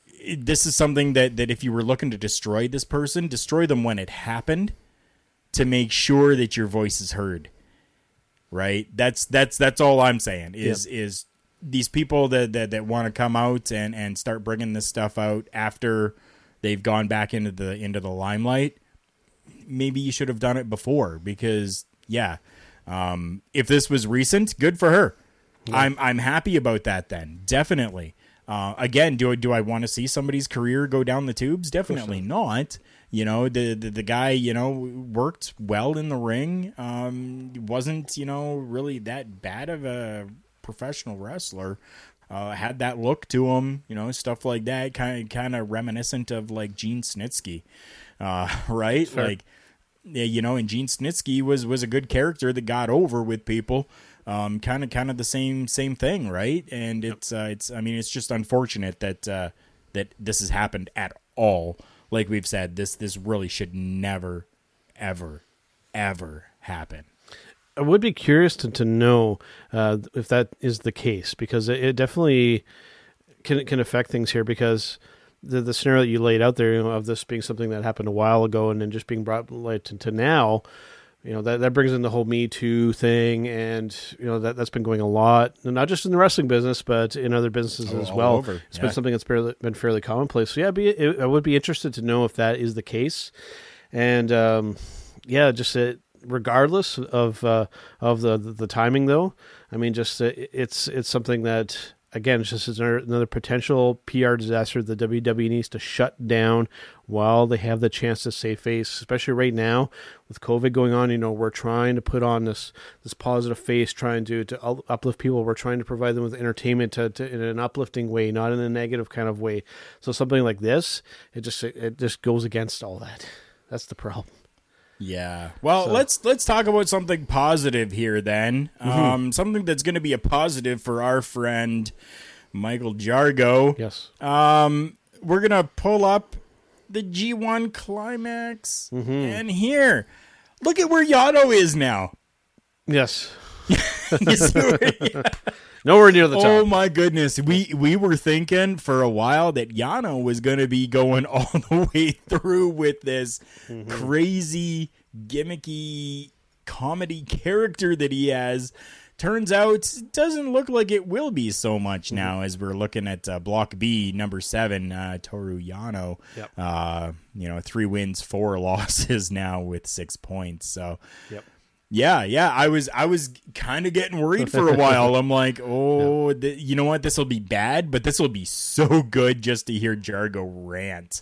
[0.05, 3.67] it- this is something that that if you were looking to destroy this person destroy
[3.67, 4.73] them when it happened
[5.51, 7.49] to make sure that your voice is heard
[8.49, 8.87] right?
[8.95, 11.25] That's that's that's all i'm saying is is
[11.61, 15.17] these people that that, that want to come out and and start bringing this stuff
[15.17, 16.15] out after
[16.61, 18.77] they've gone back into the into the limelight
[19.67, 22.37] maybe you should have done it before because yeah
[22.87, 25.15] um if this was recent good for her
[25.71, 28.15] i'm i'm happy about that then definitely
[28.51, 31.71] uh, again, do I do I want to see somebody's career go down the tubes?
[31.71, 32.79] Definitely not.
[33.09, 36.73] You know, the, the the guy, you know, worked well in the ring.
[36.77, 40.27] Um, wasn't you know really that bad of a
[40.61, 41.77] professional wrestler.
[42.29, 45.69] Uh, had that look to him, you know, stuff like that, kind of kind of
[45.69, 47.63] reminiscent of like Gene Snitsky,
[48.21, 49.13] uh, right?
[49.15, 49.43] Like,
[50.05, 53.43] yeah, you know, and Gene Snitsky was was a good character that got over with
[53.43, 53.89] people.
[54.25, 56.63] Um, kind of kind of the same same thing, right?
[56.71, 59.49] And it's uh, it's I mean it's just unfortunate that uh,
[59.93, 61.77] that this has happened at all.
[62.11, 64.47] Like we've said, this this really should never,
[64.95, 65.43] ever,
[65.93, 67.05] ever happen.
[67.77, 69.39] I would be curious to, to know
[69.71, 72.63] uh, if that is the case because it, it definitely
[73.43, 74.99] can can affect things here because
[75.41, 77.83] the the scenario that you laid out there you know, of this being something that
[77.83, 80.61] happened a while ago and then just being brought light to, to now
[81.23, 84.55] you know that that brings in the whole me too thing and you know that
[84.55, 87.93] that's been going a lot not just in the wrestling business but in other businesses
[87.93, 88.35] Oh, as well.
[88.37, 88.81] over, it's yeah.
[88.81, 90.51] been something that's fairly, been fairly commonplace.
[90.51, 93.31] So yeah be, it, i would be interested to know if that is the case.
[93.93, 94.75] And um,
[95.25, 97.65] yeah just it, regardless of uh,
[97.99, 99.33] of the, the timing though
[99.71, 104.35] i mean just uh, it's it's something that again it's just another, another potential pr
[104.35, 106.67] disaster the wwe needs to shut down
[107.11, 109.89] while they have the chance to save face especially right now
[110.31, 111.11] with covid going on.
[111.11, 112.71] You know we're trying to put on this
[113.03, 115.43] this positive face trying to to uplift people.
[115.43, 118.59] We're trying to provide them with entertainment to, to, in an uplifting way not in
[118.59, 119.63] a negative kind of way.
[119.99, 121.03] So something like this
[121.33, 123.27] it just it just goes against all that.
[123.69, 124.27] That's the problem
[125.03, 125.49] Yeah.
[125.63, 128.69] Well, let's let's talk about something positive here then.
[128.79, 131.91] Um, something that's going to be a positive for our friend
[132.53, 133.77] Michael Jargo.
[133.79, 136.35] yes Um, we're gonna pull up
[136.89, 140.05] the G1 climax, and here,
[140.61, 142.11] look at where Yano is now.
[142.85, 143.31] yes
[143.69, 145.23] You see where-
[145.85, 149.69] nowhere near the top oh my goodness, we we were thinking for a while that
[149.69, 153.39] Yano was gonna be going all the way through with this
[153.87, 154.91] crazy
[155.27, 156.31] gimmicky
[156.65, 158.71] comedy character that he has.
[159.17, 163.29] Turns out, doesn't look like it will be so much now as we're looking at
[163.29, 166.17] uh, Block B, number seven, uh, Toru Yano.
[166.35, 166.51] Yep.
[166.57, 170.65] Uh, you know, three wins, four losses now with six points.
[170.65, 170.97] So,
[171.29, 171.43] Yep.
[171.93, 172.49] Yeah, yeah.
[172.49, 175.17] I was I was kind of getting worried for a while.
[175.17, 177.03] I'm like, oh, th- you know what?
[177.03, 181.21] This will be bad, but this will be so good just to hear Jargo rant.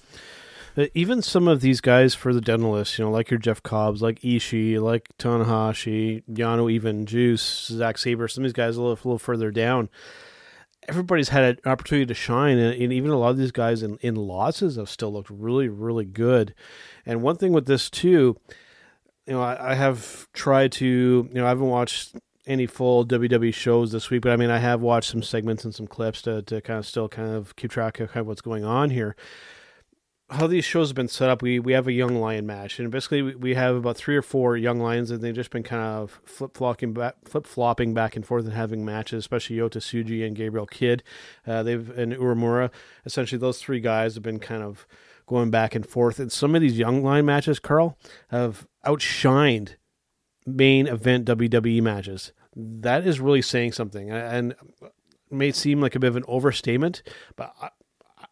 [0.77, 3.63] Uh, even some of these guys for the dental list, you know, like your Jeff
[3.63, 8.81] Cobbs, like Ishii, like Tanahashi, Yano, even Juice, Zack Sabre, some of these guys a
[8.81, 9.89] little, a little further down.
[10.87, 13.97] Everybody's had an opportunity to shine, and, and even a lot of these guys in,
[13.97, 16.53] in losses have still looked really, really good.
[17.07, 18.37] And one thing with this too,
[19.29, 22.15] you know, I, I have tried to, you know, I haven't watched
[22.47, 25.73] any full WWE shows this week, but I mean, I have watched some segments and
[25.73, 28.41] some clips to, to kind of still kind of keep track of kind of what's
[28.41, 29.15] going on here
[30.31, 32.91] how these shows have been set up, we we have a young lion match, and
[32.91, 35.81] basically we, we have about three or four young lions, and they've just been kind
[35.81, 40.25] of flip flopping back, flip flopping back and forth and having matches, especially Yota Tsuji
[40.25, 41.03] and Gabriel Kidd.
[41.47, 42.69] Uh, they've and Uemura.
[43.05, 44.87] Essentially, those three guys have been kind of
[45.29, 46.19] going back and forth.
[46.19, 47.97] And some of these young lion matches, Karl,
[48.29, 49.75] have outshined
[50.45, 52.33] main event WWE matches.
[52.55, 54.91] That is really saying something, and it
[55.29, 57.03] may seem like a bit of an overstatement,
[57.35, 57.53] but.
[57.61, 57.69] I,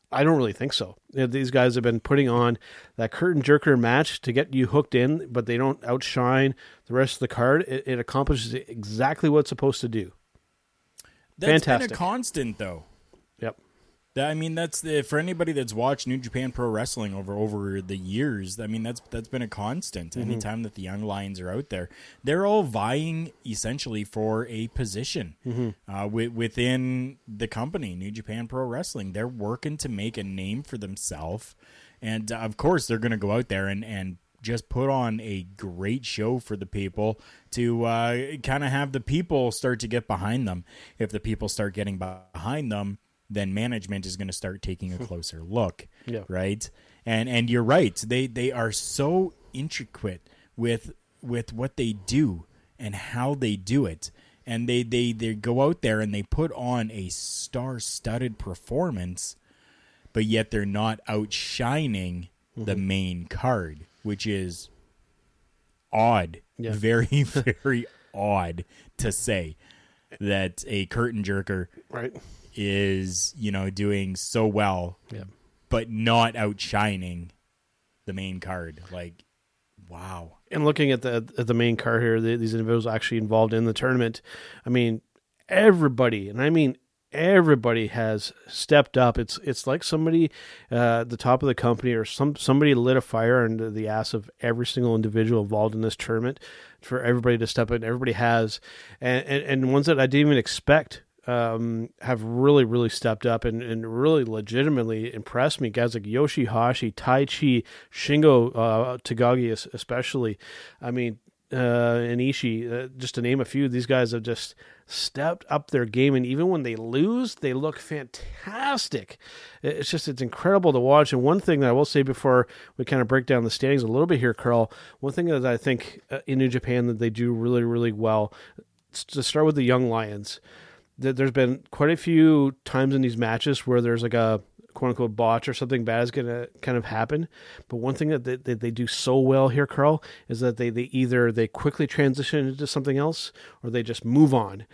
[0.09, 0.95] I don't really think so.
[1.11, 2.57] These guys have been putting on
[2.95, 6.55] that curtain jerker match to get you hooked in, but they don't outshine
[6.85, 7.65] the rest of the card.
[7.67, 10.13] It, it accomplishes exactly what it's supposed to do.
[11.37, 12.85] That's been a constant though.
[14.17, 17.83] That, I mean, that's the, for anybody that's watched New Japan Pro Wrestling over over
[17.83, 18.59] the years.
[18.59, 20.13] I mean, that's that's been a constant.
[20.13, 20.21] Mm-hmm.
[20.31, 21.87] Anytime that the young lions are out there,
[22.23, 25.69] they're all vying essentially for a position Mm-hmm.
[25.87, 29.13] uh, wi- within the company, New Japan Pro Wrestling.
[29.13, 31.53] They're working to make a name for themselves,
[32.01, 35.19] and uh, of course, they're going to go out there and and just put on
[35.19, 37.19] a great show for the people
[37.51, 40.65] to uh, kind of have the people start to get behind them.
[40.97, 42.97] If the people start getting behind them,
[43.29, 45.05] then management is going to start taking a hmm.
[45.05, 45.87] closer look.
[46.05, 46.23] Yeah.
[46.27, 46.69] Right.
[47.05, 47.95] And and you're right.
[48.05, 50.21] They they are so intricate
[50.55, 52.45] with with what they do
[52.79, 54.11] and how they do it.
[54.45, 59.35] And they they they go out there and they put on a star-studded performance,
[60.13, 62.87] but yet they're not outshining the mm-hmm.
[62.87, 64.69] main card, which is
[65.91, 66.41] odd.
[66.57, 66.71] Yeah.
[66.75, 68.65] Very very odd
[68.97, 69.57] to say
[70.19, 72.15] that a curtain jerker Right.
[72.57, 75.23] Is you know doing so well Yeah.
[75.69, 77.31] but not outshining
[78.05, 79.23] the main card like
[79.89, 83.53] wow and looking at the at the main card here, the, these individuals actually involved
[83.53, 84.21] in the tournament.
[84.65, 85.01] I mean,
[85.49, 86.77] everybody, and I mean
[87.11, 89.17] everybody has stepped up.
[89.17, 90.31] It's it's like somebody
[90.71, 93.87] uh, at the top of the company or some somebody lit a fire under the
[93.87, 96.39] ass of every single individual involved in this tournament
[96.81, 97.83] for everybody to step in.
[97.83, 98.59] Everybody has,
[99.01, 103.43] and and, and ones that I didn't even expect um, have really, really stepped up
[103.45, 105.69] and, and really legitimately impressed me.
[105.69, 110.39] Guys like Yoshihashi, Taichi, Shingo uh, Takagi, especially.
[110.81, 111.19] I mean,
[111.51, 115.71] uh, and Ishii, uh, just to name a few, these guys have just stepped up
[115.71, 116.15] their game.
[116.15, 119.17] And even when they lose, they look fantastic.
[119.61, 121.11] It's just, it's incredible to watch.
[121.11, 123.83] And one thing that I will say before we kind of break down the standings
[123.83, 126.99] a little bit here, Karl, one thing that I think uh, in New Japan that
[126.99, 128.33] they do really, really well,
[128.93, 130.39] to start with the Young Lions
[130.97, 134.41] there's been quite a few times in these matches where there's like a
[134.73, 137.27] quote unquote botch or something bad is going to kind of happen.
[137.67, 140.83] But one thing that they, they do so well here, Karl, is that they, they
[140.83, 143.31] either they quickly transition into something else
[143.63, 144.65] or they just move on.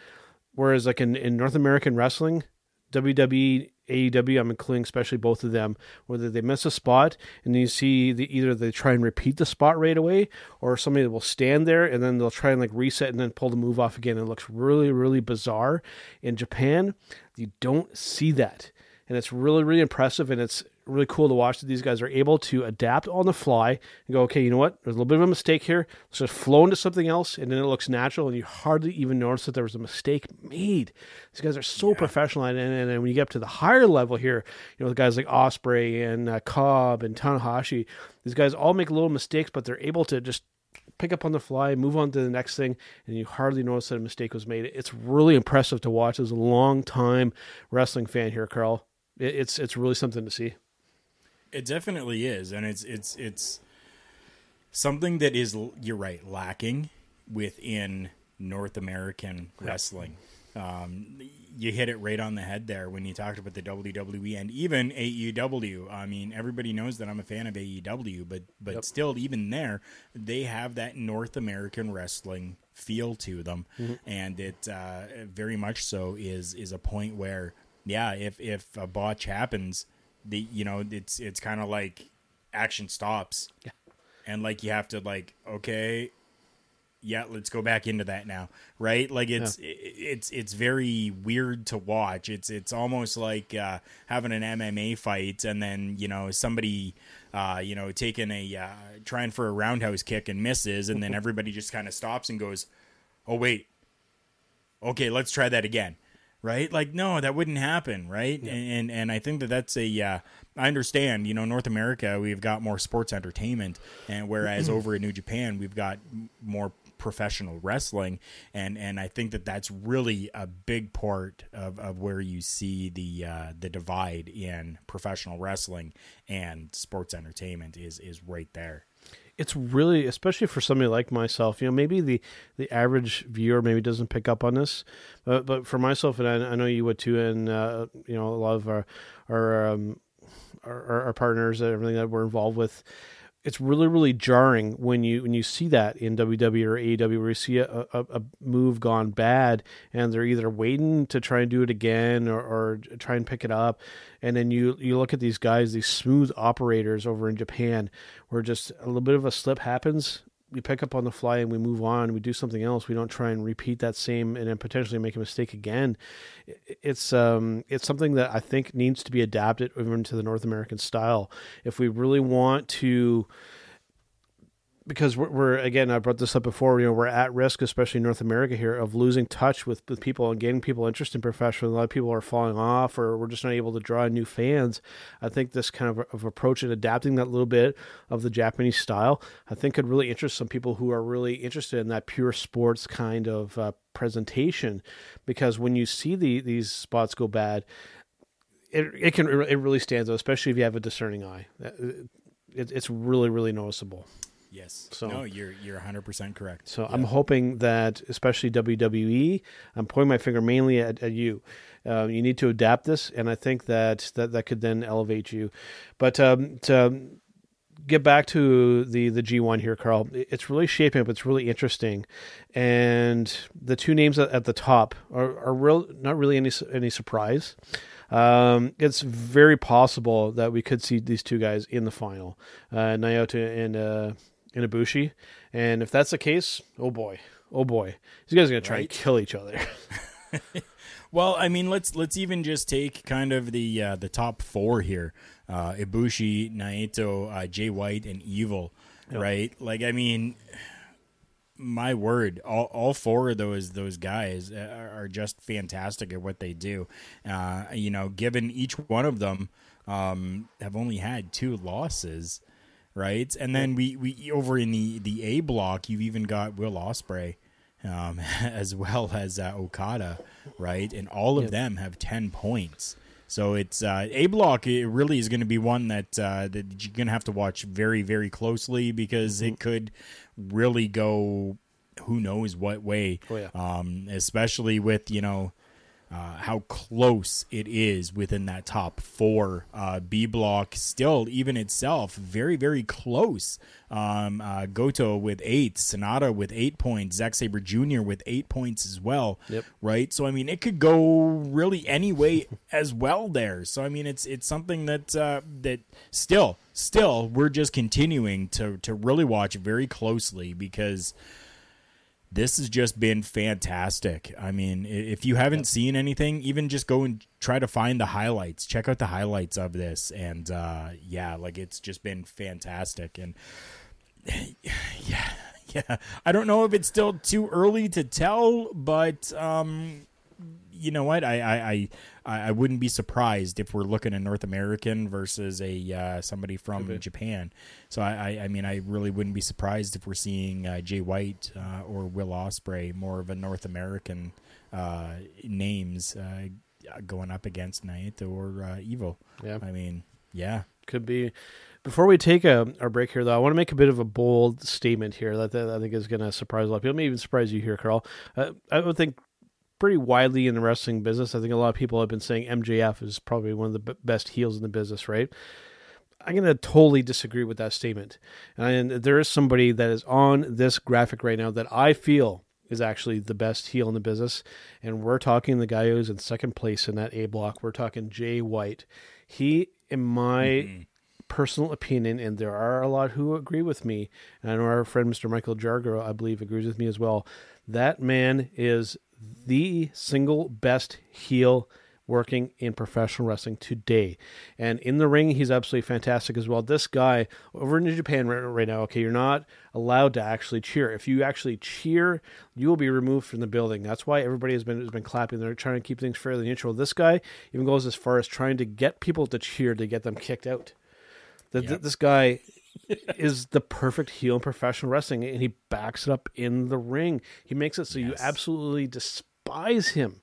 [0.55, 2.43] Whereas like in, in North American wrestling,
[2.91, 7.67] WWE, AEW, I'm including especially both of them, whether they miss a spot and you
[7.67, 10.29] see the, either they try and repeat the spot right away
[10.61, 13.49] or somebody will stand there and then they'll try and like reset and then pull
[13.49, 14.17] the move off again.
[14.17, 15.81] It looks really, really bizarre.
[16.21, 16.95] In Japan,
[17.35, 18.71] you don't see that.
[19.09, 22.07] And it's really, really impressive and it's really cool to watch that these guys are
[22.07, 23.71] able to adapt on the fly
[24.07, 24.83] and go, okay, you know what?
[24.83, 25.87] There's a little bit of a mistake here.
[26.09, 29.19] Let's just flow into something else, and then it looks natural, and you hardly even
[29.19, 30.93] notice that there was a mistake made.
[31.31, 33.87] These guys are so professional, and, and, and when you get up to the higher
[33.87, 34.43] level here,
[34.77, 37.85] you know, the guys like Osprey and uh, Cobb and Tanahashi,
[38.23, 40.43] these guys all make little mistakes, but they're able to just
[40.97, 42.75] pick up on the fly, move on to the next thing,
[43.07, 44.65] and you hardly notice that a mistake was made.
[44.65, 47.33] It's really impressive to watch as a long time
[47.71, 48.85] wrestling fan here, Karl.
[49.19, 50.55] It's it's really something to see.
[51.53, 53.59] It definitely is, and it's it's it's
[54.71, 56.89] something that is you're right lacking
[57.31, 60.17] within North American wrestling.
[60.55, 61.19] Um,
[61.55, 64.51] you hit it right on the head there when you talked about the WWE and
[64.51, 65.91] even AEW.
[65.91, 69.81] I mean, everybody knows that I'm a fan of AEW, but but still, even there,
[70.13, 73.65] they have that North American wrestling feel to them,
[74.05, 77.53] and it uh, very much so is is a point where
[77.85, 79.85] yeah, if if a botch happens,
[80.25, 82.09] the you know it's it's kind of like
[82.53, 83.71] action stops, Yeah.
[84.27, 86.11] and like you have to like okay,
[87.01, 88.47] yeah, let's go back into that now,
[88.79, 89.09] right?
[89.11, 92.29] Like it's i it's it's very weird to watch.
[92.29, 96.95] It's it's almost like uh, having an MMA fight and then you know somebody.
[97.33, 98.67] Uh, you know, taking a uh,
[99.05, 102.39] trying for a roundhouse kick and misses, and then everybody just kind of stops and
[102.39, 102.67] goes,
[103.27, 103.65] "Oh wait,
[104.83, 105.95] okay, let's try that again."
[106.43, 106.71] Right?
[106.71, 108.39] Like, no, that wouldn't happen, right?
[108.39, 110.01] And, and and I think that that's a.
[110.01, 110.19] Uh,
[110.57, 111.25] I understand.
[111.25, 115.57] You know, North America, we've got more sports entertainment, and whereas over in New Japan,
[115.57, 115.99] we've got
[116.43, 118.19] more professional wrestling,
[118.53, 122.89] and and I think that that's really a big part of, of where you see
[122.89, 125.93] the uh, the divide in professional wrestling
[126.27, 128.85] and sports entertainment is is right there.
[129.37, 132.21] It's really especially for somebody like myself you know maybe the
[132.57, 134.83] the average viewer maybe doesn't pick up on this
[135.25, 138.27] but but for myself and i, I know you would too and uh, you know
[138.27, 138.85] a lot of our
[139.29, 139.99] our um
[140.63, 142.83] our, our- partners and everything that we're involved with
[143.43, 147.29] it's really really jarring when you when you see that in WWE or AEW where
[147.29, 151.51] you see a, a, a move gone bad and they're either waiting to try and
[151.51, 153.81] do it again or, or try and pick it up.
[154.21, 157.89] And then you you look at these guys these smooth operators over in Japan
[158.29, 160.23] where just a little bit of a slip happens
[160.53, 162.13] we pick up on the fly and we move on.
[162.13, 162.87] We do something else.
[162.87, 165.97] We don't try and repeat that same and then potentially make a mistake again.
[166.81, 170.43] It's um, it's something that I think needs to be adapted even to the North
[170.43, 171.31] American style
[171.63, 173.27] if we really want to
[174.85, 177.99] because we're, we're, again I brought this up before you know we're at risk especially
[177.99, 181.71] North America here of losing touch with, with people and getting people interested in professional.
[181.71, 184.25] A lot of people are falling off or we're just not able to draw new
[184.25, 184.81] fans.
[185.21, 187.77] I think this kind of, of approach and adapting that little bit
[188.09, 191.79] of the Japanese style I think could really interest some people who are really interested
[191.79, 194.81] in that pure sports kind of uh, presentation.
[195.25, 197.63] Because when you see the these spots go bad
[198.71, 201.47] it, it can it really stands out especially if you have a discerning eye.
[202.55, 204.07] It, it's really really noticeable
[204.53, 204.87] Yes.
[204.91, 206.69] So no, you're you're 100 percent correct.
[206.69, 206.89] So yeah.
[206.91, 209.41] I'm hoping that, especially WWE,
[209.75, 211.41] I'm pointing my finger mainly at, at you.
[211.85, 215.31] Uh, you need to adapt this, and I think that that that could then elevate
[215.31, 215.49] you.
[215.97, 217.01] But um, to
[217.87, 221.09] get back to the the G1 here, Karl, it's really shaping up.
[221.09, 222.05] It's really interesting,
[222.53, 227.55] and the two names at the top are, are real not really any any surprise.
[228.11, 232.37] Um, it's very possible that we could see these two guys in the final,
[232.71, 234.11] uh, and uh,
[234.53, 235.11] in Ibushi.
[235.51, 237.19] And if that's the case, oh boy,
[237.51, 237.95] oh boy,
[238.27, 238.81] these guys are gonna try right.
[238.81, 239.59] and kill each other.
[241.11, 244.81] well, I mean, let's let's even just take kind of the uh, the top four
[244.81, 245.13] here:
[245.49, 248.73] uh, Ibushi, Naito, uh, Jay White, and Evil.
[249.11, 249.21] Yep.
[249.21, 249.53] Right?
[249.61, 250.35] Like, I mean,
[251.57, 256.39] my word, all, all four of those those guys uh, are just fantastic at what
[256.39, 256.87] they do.
[257.29, 259.49] Uh, you know, given each one of them
[259.87, 262.41] um, have only had two losses
[262.95, 263.35] right?
[263.39, 267.37] And then we, we over in the, the A block, you've even got Will Osprey,
[267.83, 270.19] um, as well as uh, Okada,
[270.57, 270.91] right?
[270.91, 271.51] And all of yep.
[271.51, 272.95] them have ten points.
[273.27, 274.67] So it's uh, A block.
[274.67, 277.31] It really is going to be one that uh, that you're going to have to
[277.31, 279.53] watch very very closely because mm-hmm.
[279.53, 279.91] it could
[280.37, 281.57] really go
[282.01, 283.19] who knows what way.
[283.29, 283.49] Oh, yeah.
[283.55, 285.51] um, especially with you know
[286.13, 289.65] uh, how close it is within that top four.
[289.73, 293.57] Uh, B block still, even itself, very, very close.
[293.89, 298.01] Um, uh, Goto with eight, Sanada with eight points, Zack Sabre Jr.
[298.01, 299.39] with eight points as well.
[299.49, 299.65] Yep.
[299.81, 300.13] Right.
[300.13, 303.65] So I mean, it could go really any way as well there.
[303.65, 305.79] So I mean, it's it's something that uh, that
[306.11, 311.15] still, still, we're just continuing to to really watch very closely because
[312.33, 314.33] this has just been fantastic.
[314.39, 315.65] I mean, if you haven't yep.
[315.67, 318.65] seen anything, even just go and try to find the highlights.
[318.65, 323.19] Check out the highlights of this, and uh, yeah, like it's just been fantastic.
[323.19, 323.35] And
[325.05, 325.29] yeah,
[325.67, 330.07] yeah, I don't know if it's still too early to tell, but um,
[330.73, 331.23] you know what?
[331.23, 331.89] I, I, I
[332.25, 336.83] I, wouldn't be surprised if we're looking at North American versus a uh, somebody from.
[336.99, 337.51] Japan.
[337.89, 341.01] So I, I, I, mean, I really wouldn't be surprised if we're seeing uh, Jay
[341.01, 344.33] White uh, or Will Osprey more of a North American
[344.71, 345.13] uh,
[345.43, 346.47] names uh,
[347.05, 349.19] going up against Naito or uh, Evil.
[349.43, 351.31] Yeah, I mean, yeah, could be.
[351.83, 353.99] Before we take a, our break here, though, I want to make a bit of
[353.99, 356.81] a bold statement here that, that I think is going to surprise a lot of
[356.81, 356.95] people.
[356.95, 358.05] Maybe even surprise you here, Karl.
[358.37, 359.17] I would think
[359.83, 361.35] pretty widely in the wrestling business.
[361.35, 363.79] I think a lot of people have been saying MJF is probably one of the
[363.79, 365.29] b- best heels in the business, right?
[366.21, 368.17] I'm going to totally disagree with that statement.
[368.55, 372.79] And there is somebody that is on this graphic right now that I feel is
[372.79, 374.41] actually the best heel in the business.
[374.81, 377.61] And we're talking the guy who's in second place in that A block.
[377.61, 378.85] We're talking Jay White.
[379.27, 380.81] He, in my mm-hmm.
[381.27, 384.09] personal opinion, and there are a lot who agree with me,
[384.41, 385.29] and I know our friend Mr.
[385.29, 387.27] Michael Jargo, I believe, agrees with me as well.
[387.67, 388.95] That man is
[389.45, 391.69] the single best heel
[392.05, 394.17] working in professional wrestling today.
[394.57, 396.61] And in the ring, he's absolutely fantastic as well.
[396.61, 400.91] This guy over in Japan right, right, now, okay, you're not allowed to actually cheer.
[400.91, 402.21] If you actually cheer,
[402.55, 403.83] you will be removed from the building.
[403.83, 405.39] That's why everybody has been has been clapping.
[405.39, 406.73] They're trying to keep things fairly neutral.
[406.73, 407.21] This guy
[407.53, 410.45] even goes as far as trying to get people to cheer to get them kicked
[410.45, 410.73] out.
[411.51, 411.81] The, yep.
[411.81, 412.41] This guy
[413.17, 417.21] is the perfect heel in professional wrestling, and he backs it up in the ring.
[417.45, 418.07] He makes it so yes.
[418.07, 420.21] you absolutely despise him.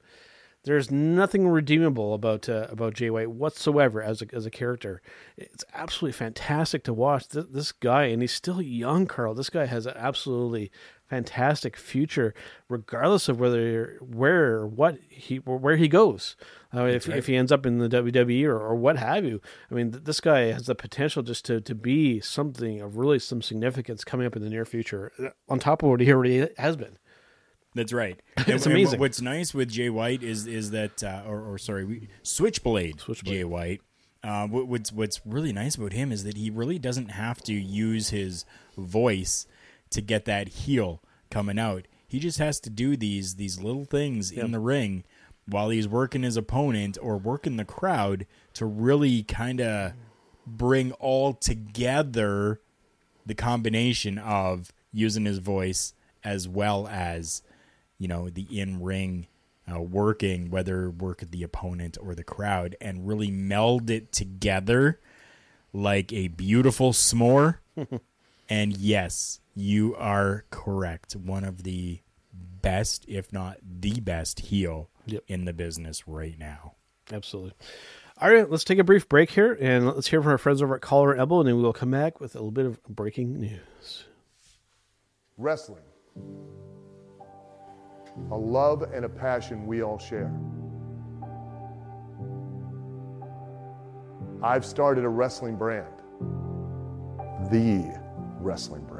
[0.65, 5.01] There's nothing redeemable about uh, about Jay White whatsoever as a as a character.
[5.39, 9.33] It's absolutely fantastic to watch this, this guy, and he's still young, Karl.
[9.33, 10.71] This guy has absolutely
[11.11, 12.33] fantastic future,
[12.69, 16.37] regardless of whether where or what he where he goes.
[16.73, 17.19] Uh, if right.
[17.19, 19.41] if he ends up in the WWE or, or what have you,
[19.71, 23.19] I mean, th- this guy has the potential just to to be something of really
[23.19, 26.49] some significance coming up in the near future, uh, on top of what he already
[26.57, 26.97] has been.
[27.75, 28.19] That's right.
[28.39, 28.95] it's and, amazing.
[28.95, 33.01] And what's nice with Jay White is is that, uh, or, or, sorry, we, Switchblade,
[33.01, 33.35] Switchblade.
[33.35, 33.81] Jay White.
[34.23, 38.11] Uh, what's what's really nice about him is that he really doesn't have to use
[38.11, 38.45] his
[38.77, 39.47] voice
[39.91, 41.87] to get that heel coming out.
[42.07, 45.05] He just has to do these these little things in the ring
[45.47, 49.93] while he's working his opponent or working the crowd to really kind of
[50.47, 52.61] bring all together
[53.27, 57.43] the combination of using his voice as well as
[57.99, 59.27] you know the in ring
[59.73, 65.01] uh, working, whether work the opponent or the crowd, and really meld it together
[65.73, 67.59] like a beautiful s'more.
[68.49, 71.13] and yes, you are correct.
[71.15, 72.01] One of the
[72.33, 75.25] best, if not the best, heel Yep.
[75.29, 76.75] in the business right now.
[77.13, 77.53] Absolutely.
[78.21, 80.75] All right, let's take a brief break here and let's hear from our friends over
[80.75, 82.83] at Collar and Elbow, and then we will come back with a little bit of
[82.85, 84.05] breaking news.
[85.39, 85.83] Wrestling.
[88.31, 90.31] A love and a passion we all share.
[94.43, 95.87] I've started a wrestling brand.
[97.51, 97.99] The
[98.39, 99.00] wrestling brand.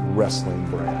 [0.11, 1.00] wrestling brand.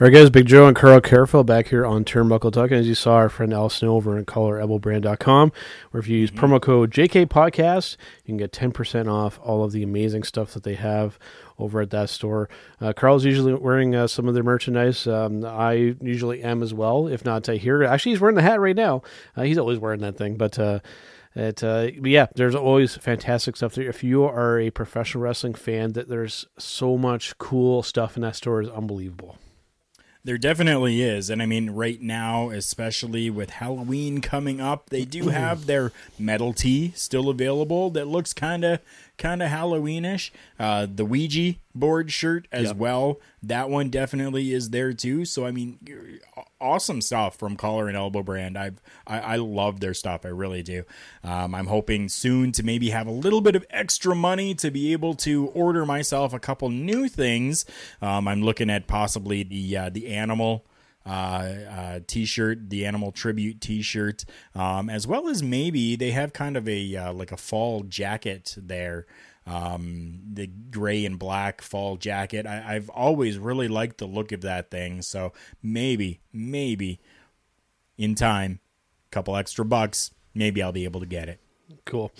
[0.00, 2.70] All right, guys, Big Joe and Karl Karufel back here on Turnbuckle Talk.
[2.70, 5.52] And as you saw, our friend Al Snow over at collarebowbrand.com,
[5.90, 9.72] where if you use promo code JK Podcast, you can get 10% off all of
[9.72, 11.18] the amazing stuff that they have
[11.58, 12.48] over at that store.
[12.80, 15.06] Uh, Karl's usually wearing uh, some of their merchandise.
[15.06, 17.84] Um, I usually am as well, if not uh, here.
[17.84, 19.02] Actually, he's wearing the hat right now.
[19.36, 20.58] Uh, he's always wearing that thing, but.
[20.58, 20.80] Uh,
[21.34, 23.88] it, uh, but yeah, there's always fantastic stuff there.
[23.88, 28.36] If you are a professional wrestling fan, that there's so much cool stuff in that
[28.36, 29.38] store is unbelievable.
[30.24, 31.30] There definitely is.
[31.30, 35.30] And I mean, right now, especially with Halloween coming up, they do mm-hmm.
[35.30, 38.80] have their metal tee still available that looks kind of
[39.18, 40.30] kind of Halloweenish.
[40.58, 42.76] Uh, the Ouija board shirt as Yep.
[42.76, 43.20] well.
[43.42, 45.24] That one definitely is there too.
[45.24, 45.78] So I mean,
[46.60, 48.56] awesome stuff from Collar and Elbow brand.
[48.58, 50.24] I've I, I love their stuff.
[50.24, 50.84] I really do.
[51.24, 54.92] Um, I'm hoping soon to maybe have a little bit of extra money to be
[54.92, 57.64] able to order myself a couple new things.
[58.00, 60.64] Um, I'm looking at possibly the uh, the animal
[61.06, 64.24] uh, uh, t-shirt, the animal tribute t-shirt,
[64.54, 68.54] um, as well as maybe they have kind of a uh, like a fall jacket
[68.56, 69.06] there.
[69.44, 72.46] Um, the gray and black fall jacket.
[72.46, 75.02] I, I've always really liked the look of that thing.
[75.02, 77.00] So maybe, maybe
[77.98, 78.60] in time,
[79.08, 81.40] a couple extra bucks, maybe I'll be able to get it.
[81.84, 82.12] Cool.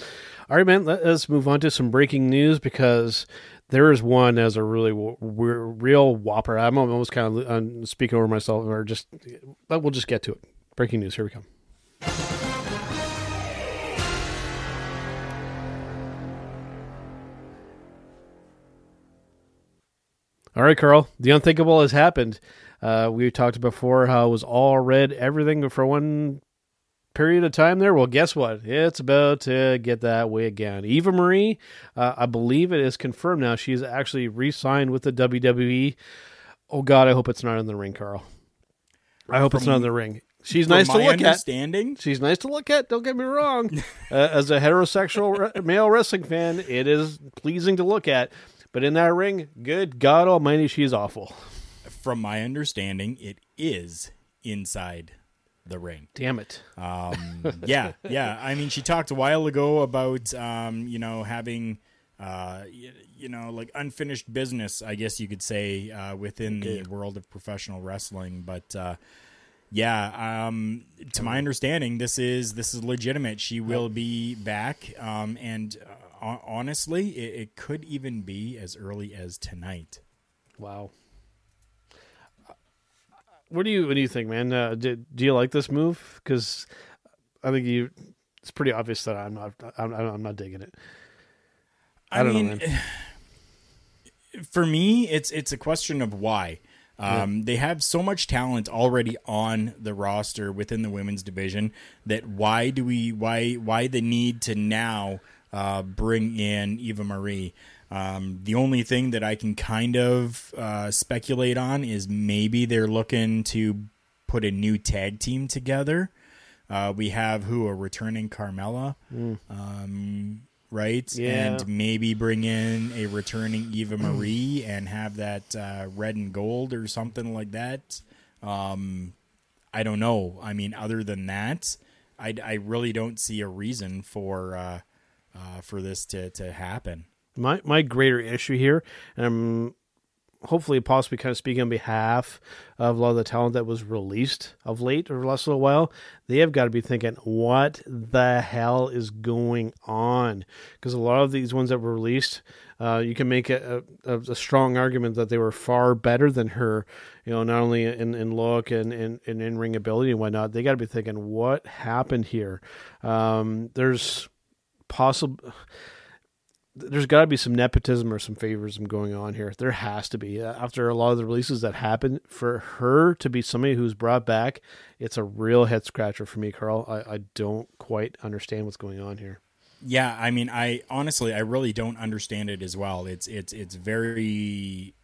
[0.50, 0.84] All right, man.
[0.84, 3.26] Let us move on to some breaking news because
[3.72, 6.58] there is one as a really w- w- real whopper.
[6.58, 9.08] I'm almost kind of um, speaking over myself, or just,
[9.66, 10.44] but we'll just get to it.
[10.76, 11.16] Breaking news.
[11.16, 11.44] Here we come.
[20.54, 21.08] All right, Karl.
[21.18, 22.40] The unthinkable has happened.
[22.82, 26.42] Uh, we talked before how it was all red, everything for one
[27.14, 27.94] period of time there.
[27.94, 28.60] Well, guess what?
[28.64, 30.84] It's about to get that way again.
[30.84, 31.58] Eva Marie,
[31.96, 33.56] uh, I believe it is confirmed now.
[33.56, 35.94] She's actually re-signed with the WWE.
[36.70, 38.24] Oh God, I hope it's not in the ring, Karl.
[39.28, 40.20] I hope it's not in the ring.
[40.42, 42.00] She's nice to look at.
[42.00, 42.88] She's nice to look at.
[42.88, 43.70] Don't get me wrong.
[44.10, 48.32] uh, as a heterosexual re- male wrestling fan, it is pleasing to look at.
[48.72, 51.34] But in that ring, good God Almighty, she's awful.
[51.88, 54.10] from my understanding, it is
[54.42, 55.12] inside
[55.66, 56.08] the ring.
[56.14, 56.62] Damn it.
[56.76, 58.38] Um, yeah, yeah.
[58.42, 61.78] I mean, she talked a while ago about um, you know having
[62.18, 66.82] uh, you, you know like unfinished business, I guess you could say, uh, within the
[66.84, 68.42] world of professional wrestling.
[68.42, 68.96] But uh,
[69.70, 70.84] yeah, um,
[71.14, 73.40] to my understanding, this is this is legitimate.
[73.40, 75.76] She will be back, um, and
[76.20, 80.00] uh, honestly, it, it could even be as early as tonight.
[80.58, 80.90] Wow.
[83.52, 84.52] What do you what do you think, man?
[84.52, 86.20] Uh, do, do you like this move?
[86.22, 86.66] Because
[87.42, 87.90] I think you
[88.40, 90.74] it's pretty obvious that I'm not I'm, I'm not digging it.
[92.10, 92.80] I, I don't mean, know, man.
[94.50, 96.60] for me, it's it's a question of why.
[96.98, 101.72] Um, They have so much talent already on the roster within the women's division
[102.06, 105.20] that why do we why why the need to now
[105.52, 107.54] uh, bring in Eva Marie?
[107.92, 112.88] Um, the only thing that I can kind of uh, speculate on is maybe they're
[112.88, 113.84] looking to
[114.26, 116.10] put a new tag team together.
[116.70, 118.96] Uh, we have who a returning Carmella,
[119.50, 121.14] um, right?
[121.14, 121.56] Yeah.
[121.56, 126.72] And maybe bring in a returning Eva Marie and have that uh, red and gold
[126.72, 128.00] or something like that.
[128.42, 129.12] Um,
[129.74, 130.40] I don't know.
[130.42, 131.76] I mean, other than that,
[132.18, 134.80] I, I really don't see a reason for uh,
[135.34, 137.04] uh, for this to, to happen.
[137.36, 138.82] My my greater issue here,
[139.16, 139.74] and I'm
[140.44, 142.40] hopefully possibly kind of speaking on behalf
[142.78, 145.92] of a lot of the talent that was released of late or last little while,
[146.26, 150.44] they have got to be thinking, what the hell is going on?
[150.74, 152.42] Because a lot of these ones that were released,
[152.80, 156.48] uh, you can make a, a, a strong argument that they were far better than
[156.48, 156.86] her,
[157.24, 160.52] you know, not only in, in look and, and, and in ring ability and whatnot.
[160.52, 162.60] They got to be thinking, what happened here?
[163.02, 164.28] Um, there's
[164.88, 165.52] possible
[166.74, 169.52] there's got to be some nepotism or some favorism going on here.
[169.56, 170.40] There has to be.
[170.40, 173.94] Uh, After a lot of the releases that happened, for her to be somebody who's
[173.94, 174.60] brought back,
[174.98, 176.84] it's a real head scratcher for me, Karl.
[176.88, 179.40] I, I don't quite understand what's going on here.
[179.84, 183.04] Yeah, I mean, I honestly, I really don't understand it as well.
[183.06, 184.94] It's it's it's very,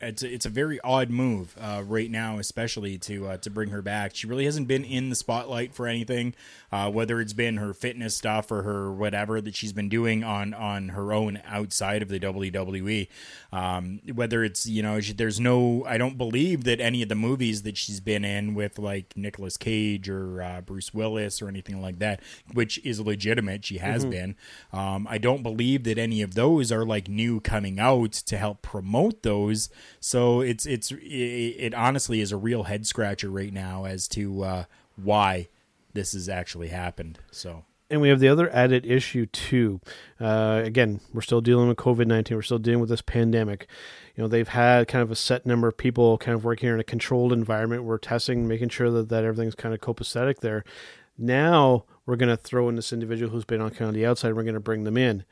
[0.00, 3.82] it's it's a very odd move uh, right now, especially to uh, to bring her
[3.82, 4.14] back.
[4.14, 6.34] She really hasn't been in the spotlight for anything,
[6.70, 10.54] uh, whether it's been her fitness stuff or her whatever that she's been doing on
[10.54, 13.08] on her own outside of the WWE.
[13.52, 17.16] Um, whether it's you know, she, there's no, I don't believe that any of the
[17.16, 21.82] movies that she's been in with like Nicolas Cage or uh, Bruce Willis or anything
[21.82, 22.20] like that,
[22.52, 24.36] which is legitimate, she has been.
[24.72, 28.62] Um, I don't believe that any of those are like new coming out to help
[28.62, 29.70] promote those.
[30.00, 34.42] So it's it's it, it honestly is a real head scratcher right now as to
[34.42, 34.64] uh,
[34.96, 35.48] why
[35.92, 37.18] this has actually happened.
[37.30, 39.80] So And we have the other added issue too.
[40.20, 42.36] Uh, again, we're still dealing with COVID nineteen.
[42.36, 43.66] We're still dealing with this pandemic.
[44.14, 46.74] You know, they've had kind of a set number of people kind of working here
[46.74, 47.84] in a controlled environment.
[47.84, 50.64] We're testing, making sure that, that everything's kind of copacetic there.
[51.16, 54.34] Now we're going to throw in this individual who's been on kind of the outside.
[54.34, 55.24] We're going to bring them in.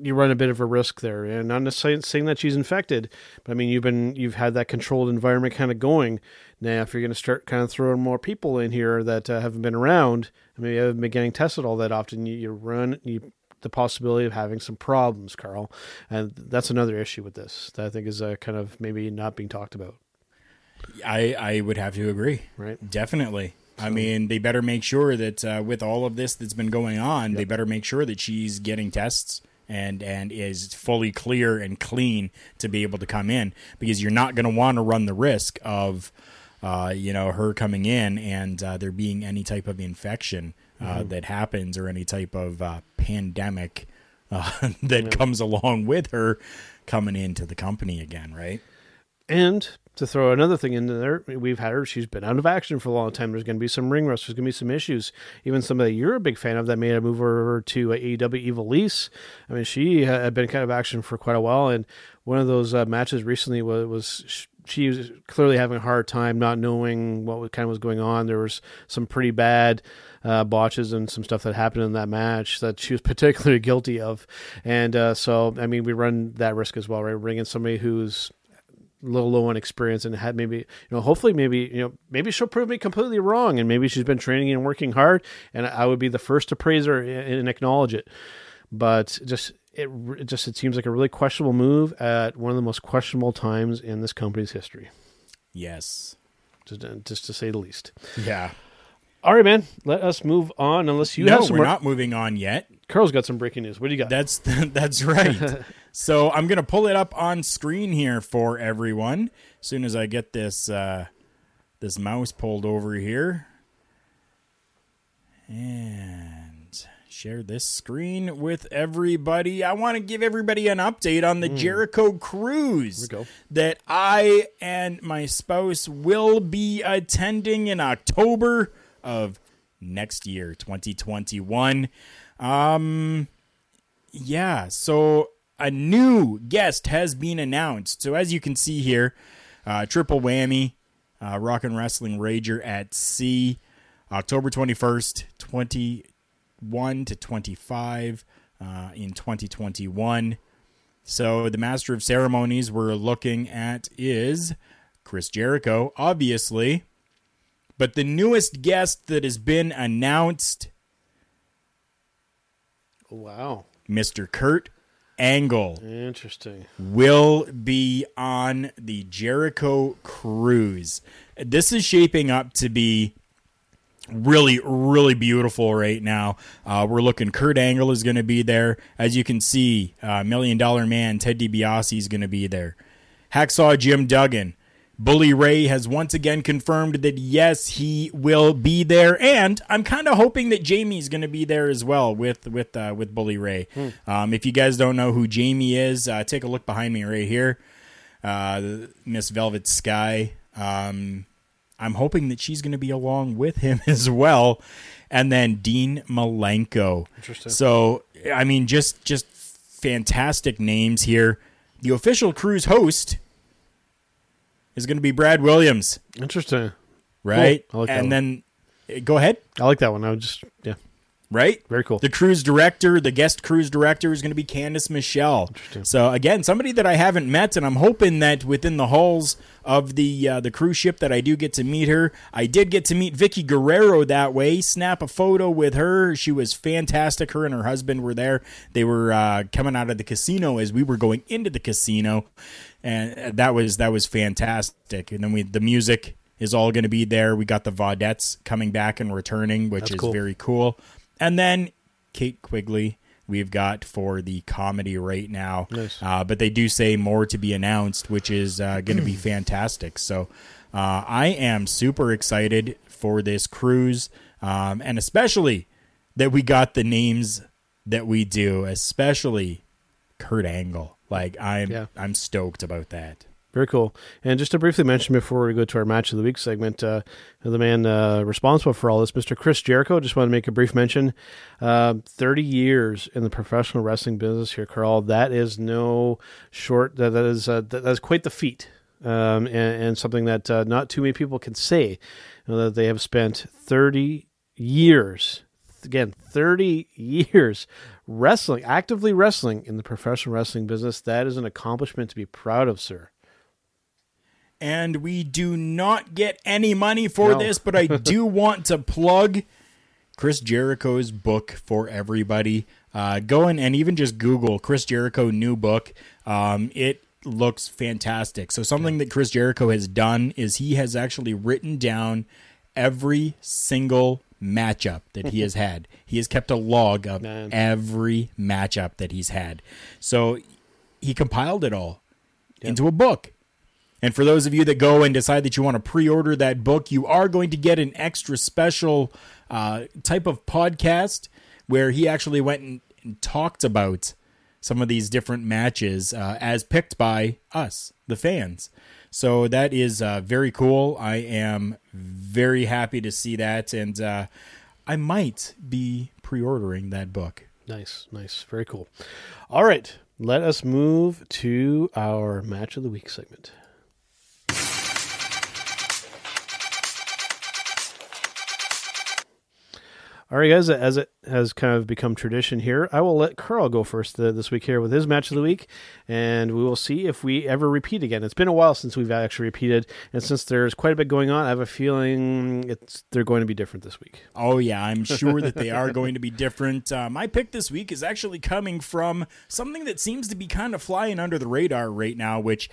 [0.00, 3.08] You run a bit of a risk there, and not necessarily saying that she's infected,
[3.44, 6.20] but I mean you've been you've had that controlled environment kind of going.
[6.60, 9.40] Now, if you're going to start kind of throwing more people in here that uh,
[9.40, 13.00] haven't been around, I mean, haven't been getting tested all that often, you, you run
[13.04, 15.70] you, the possibility of having some problems, Karl,
[16.08, 19.36] and that's another issue with this that I think is uh, kind of maybe not
[19.36, 19.96] being talked about,
[21.04, 22.42] I I would have to agree.
[22.56, 22.90] right?
[22.90, 23.54] Definitely.
[23.76, 26.98] I mean, they better make sure that uh, with all of this that's been going
[26.98, 31.80] on, they better make sure that she's getting tests and and is fully clear and
[31.80, 35.06] clean to be able to come in because you're not going to want to run
[35.06, 36.12] the risk of
[36.62, 41.02] uh, you know her coming in and uh, there being any type of infection uh,
[41.02, 43.86] that happens or any type of uh, pandemic
[44.30, 44.50] uh,
[44.82, 46.38] that comes along with her
[46.86, 48.60] coming into the company again, right?
[49.28, 51.84] And to throw another thing in there, we've had her.
[51.84, 53.30] She's been out of action for a long time.
[53.30, 54.26] There's going to be some ring rust.
[54.26, 55.12] There's going to be some issues.
[55.44, 59.08] Even somebody you're a big fan of that made a move over to AEW Ivelisse.
[59.48, 61.68] I mean, she had been kind of action for quite a while.
[61.68, 61.86] And
[62.24, 66.38] one of those uh, matches recently was, was she was clearly having a hard time
[66.38, 68.26] not knowing what kind of was going on.
[68.26, 69.82] There was some pretty bad
[70.24, 74.00] uh, botches and some stuff that happened in that match that she was particularly guilty
[74.00, 74.26] of.
[74.64, 77.14] And uh, so, I mean, we run that risk as well, right?
[77.14, 78.32] Bringing somebody who's
[79.04, 82.46] little low on experience and had maybe you know hopefully maybe you know maybe she'll
[82.46, 85.98] prove me completely wrong and maybe she's been training and working hard and I would
[85.98, 88.08] be the first to praise her and and acknowledge it
[88.72, 89.88] but just it,
[90.18, 93.32] it just it seems like a really questionable move at one of the most questionable
[93.32, 94.88] times in this company's history
[95.52, 96.16] Yes.
[96.64, 98.50] just, uh, just to say the least Yeah.
[99.22, 101.82] all right man let us move on unless you no, have some we're more not
[101.84, 102.68] moving on yet.
[102.88, 105.62] karl's got some breaking news what do you got That's that's right.
[105.96, 109.30] so I'm gonna pull it up on screen here for everyone.
[109.60, 111.06] As soon as I get this uh,
[111.78, 113.46] this mouse pulled over here,
[115.46, 119.62] and share this screen with everybody.
[119.62, 123.08] I want to give everybody an update on the Jericho cruise
[123.52, 128.72] that I and my spouse will be attending in October
[129.04, 129.38] of
[129.80, 131.88] next year, 2021.
[132.40, 133.28] Um,
[134.10, 138.02] yeah, so a new guest has been announced.
[138.02, 139.14] So as you can see here,
[139.66, 140.74] uh, triple whammy.
[141.20, 143.58] uh, Rock and Wrestling Rager at Sea,
[144.12, 148.24] October 21st, 21 to 25
[148.60, 150.36] uh, in 2021.
[151.02, 154.54] So the Master of Ceremonies we're looking at is
[155.04, 156.84] Chris Jericho, obviously.
[157.78, 160.68] But the newest guest that has been announced,
[163.10, 163.66] Wow.
[163.88, 164.30] Mr.
[164.30, 164.70] Kurt
[165.18, 166.66] Angle, Interesting.
[166.78, 171.00] will be on the Jericho Cruise.
[171.36, 173.14] This is shaping up to be
[174.10, 176.36] really, really beautiful right now.
[176.66, 177.30] Uh, we're looking.
[177.30, 179.94] Kurt Angle is going to be there, as you can see.
[180.02, 182.76] Uh, Million Dollar Man Ted DiBiase is going to be there.
[183.32, 184.54] Hacksaw Jim Duggan.
[184.98, 190.06] Bully Ray has once again confirmed that yes, he will be there, and I'm kind
[190.06, 193.36] of hoping that Jamie's going to be there as well with with uh, with Bully
[193.36, 193.66] Ray.
[194.06, 197.02] Um, if you guys don't know who Jamie is, uh, take a look behind me
[197.04, 197.58] right here,
[198.22, 198.62] uh,
[199.04, 200.34] Miss Velvet Sky.
[200.56, 201.26] Um,
[201.78, 204.62] I'm hoping that she's going to be along with him as well,
[205.10, 207.06] and then Dean Malenko.
[207.16, 207.50] Interesting.
[207.50, 211.40] So I mean, just just fantastic names here.
[211.82, 213.18] The official cruise host
[214.76, 216.72] is going to be Brad Williams, Interesting.
[217.22, 217.64] right?
[217.68, 217.80] Cool.
[217.80, 218.42] I like that and then
[218.88, 220.04] uh, go ahead, I like that one.
[220.04, 220.74] I would just yeah.
[221.30, 221.66] right?
[221.68, 221.98] Very cool.
[221.98, 225.50] The cruise director, the guest cruise director is going to be Candice Michelle.
[225.82, 229.94] So again, somebody that I haven't met, and I'm hoping that within the halls of
[229.94, 232.12] the uh, the cruise ship that I do get to meet her.
[232.32, 234.60] I did get to meet Vickie Guerrero that way.
[234.60, 236.14] Snap a photo with her.
[236.14, 237.32] She was fantastic.
[237.32, 238.42] Her and her husband were there.
[238.72, 242.26] They were uh, coming out of the casino as we were going into the casino,
[242.84, 245.10] and that was that was fantastic.
[245.10, 247.34] And then we the music is all going to be there.
[247.34, 250.12] We got the Vaudettes coming back and returning, which That's is cool.
[250.12, 250.78] very cool.
[251.18, 251.70] And then
[252.12, 255.66] Kate Quigley we've got for the comedy right now.
[255.70, 255.98] Nice.
[256.02, 259.14] Uh, but they do say more to be announced, which is uh, going to be
[259.14, 259.98] fantastic.
[259.98, 260.28] So
[260.72, 264.10] uh, I am super excited for this cruise,
[264.42, 265.66] um, and especially
[266.16, 267.42] that we got the names
[267.86, 269.64] that we do, especially
[270.18, 270.93] Kurt Angle.
[271.10, 271.86] Like I'm, Yeah.
[271.96, 273.26] I'm stoked about that.
[273.54, 273.94] Very cool.
[274.24, 276.82] And just to briefly mention before we go to our match of the week segment,
[276.82, 277.02] uh,
[277.44, 279.36] the man uh, responsible for all this, Mr.
[279.36, 281.14] Chris Jericho, just want to make a brief mention.
[281.60, 285.02] Uh, 30 years in the professional wrestling business here, Karl.
[285.02, 286.18] That is no
[286.50, 288.68] short, that, that, is, uh, that, that is quite the feat.
[289.04, 291.98] Um, and, and something that uh, not too many people can say.
[292.46, 294.26] You know, that they have spent 30
[294.56, 295.42] years,
[295.84, 297.66] again, 30 years
[298.06, 301.00] wrestling, actively wrestling in the professional wrestling business.
[301.00, 303.10] That is an accomplishment to be proud of, sir.
[304.60, 307.38] and we do not get any money for No.
[307.38, 309.42] this, but I do want to plug
[310.16, 312.66] Chris Jericho's book for everybody.
[312.94, 315.92] Uh, go in and even just Google Chris Jericho new book.
[316.24, 318.52] Um, it looks fantastic.
[318.52, 322.26] So something that Chris Jericho has done is he has actually written down
[322.76, 325.88] every single matchup that he has had.
[326.04, 327.50] He has kept a log of Man.
[327.52, 329.62] every matchup that he's had.
[330.00, 330.38] So
[331.00, 332.02] he compiled it all
[332.60, 333.32] into a book.
[334.02, 336.62] And for those of you that go and decide that you want to pre-order that
[336.62, 339.10] book, you are going to get an extra special
[339.50, 341.28] uh, type of podcast
[341.66, 344.12] where he actually went and, and talked about
[344.60, 348.70] some of these different matches uh, as picked by us, the fans.
[349.10, 350.96] So that is uh, very cool.
[350.98, 354.26] I am very happy to see that, and uh,
[354.86, 357.48] I might be pre-ordering that book.
[357.66, 358.88] Nice, nice, very cool.
[359.48, 363.52] All right, let us move to our match of the week segment.
[370.34, 373.68] All right, guys, as it has kind of become tradition here, I will let Karl
[373.68, 375.68] go first uh, this week here with his match of the week,
[376.08, 378.24] and we will see if we ever repeat again.
[378.24, 381.30] It's been a while since we've actually repeated, and since there's quite a bit going
[381.30, 384.24] on, I have a feeling it's they're going to be different this week.
[384.34, 386.90] Oh yeah, I'm sure that they are going to be different.
[386.90, 390.74] Uh, my pick this week is actually coming from something that seems to be kind
[390.74, 392.68] of flying under the radar right now, which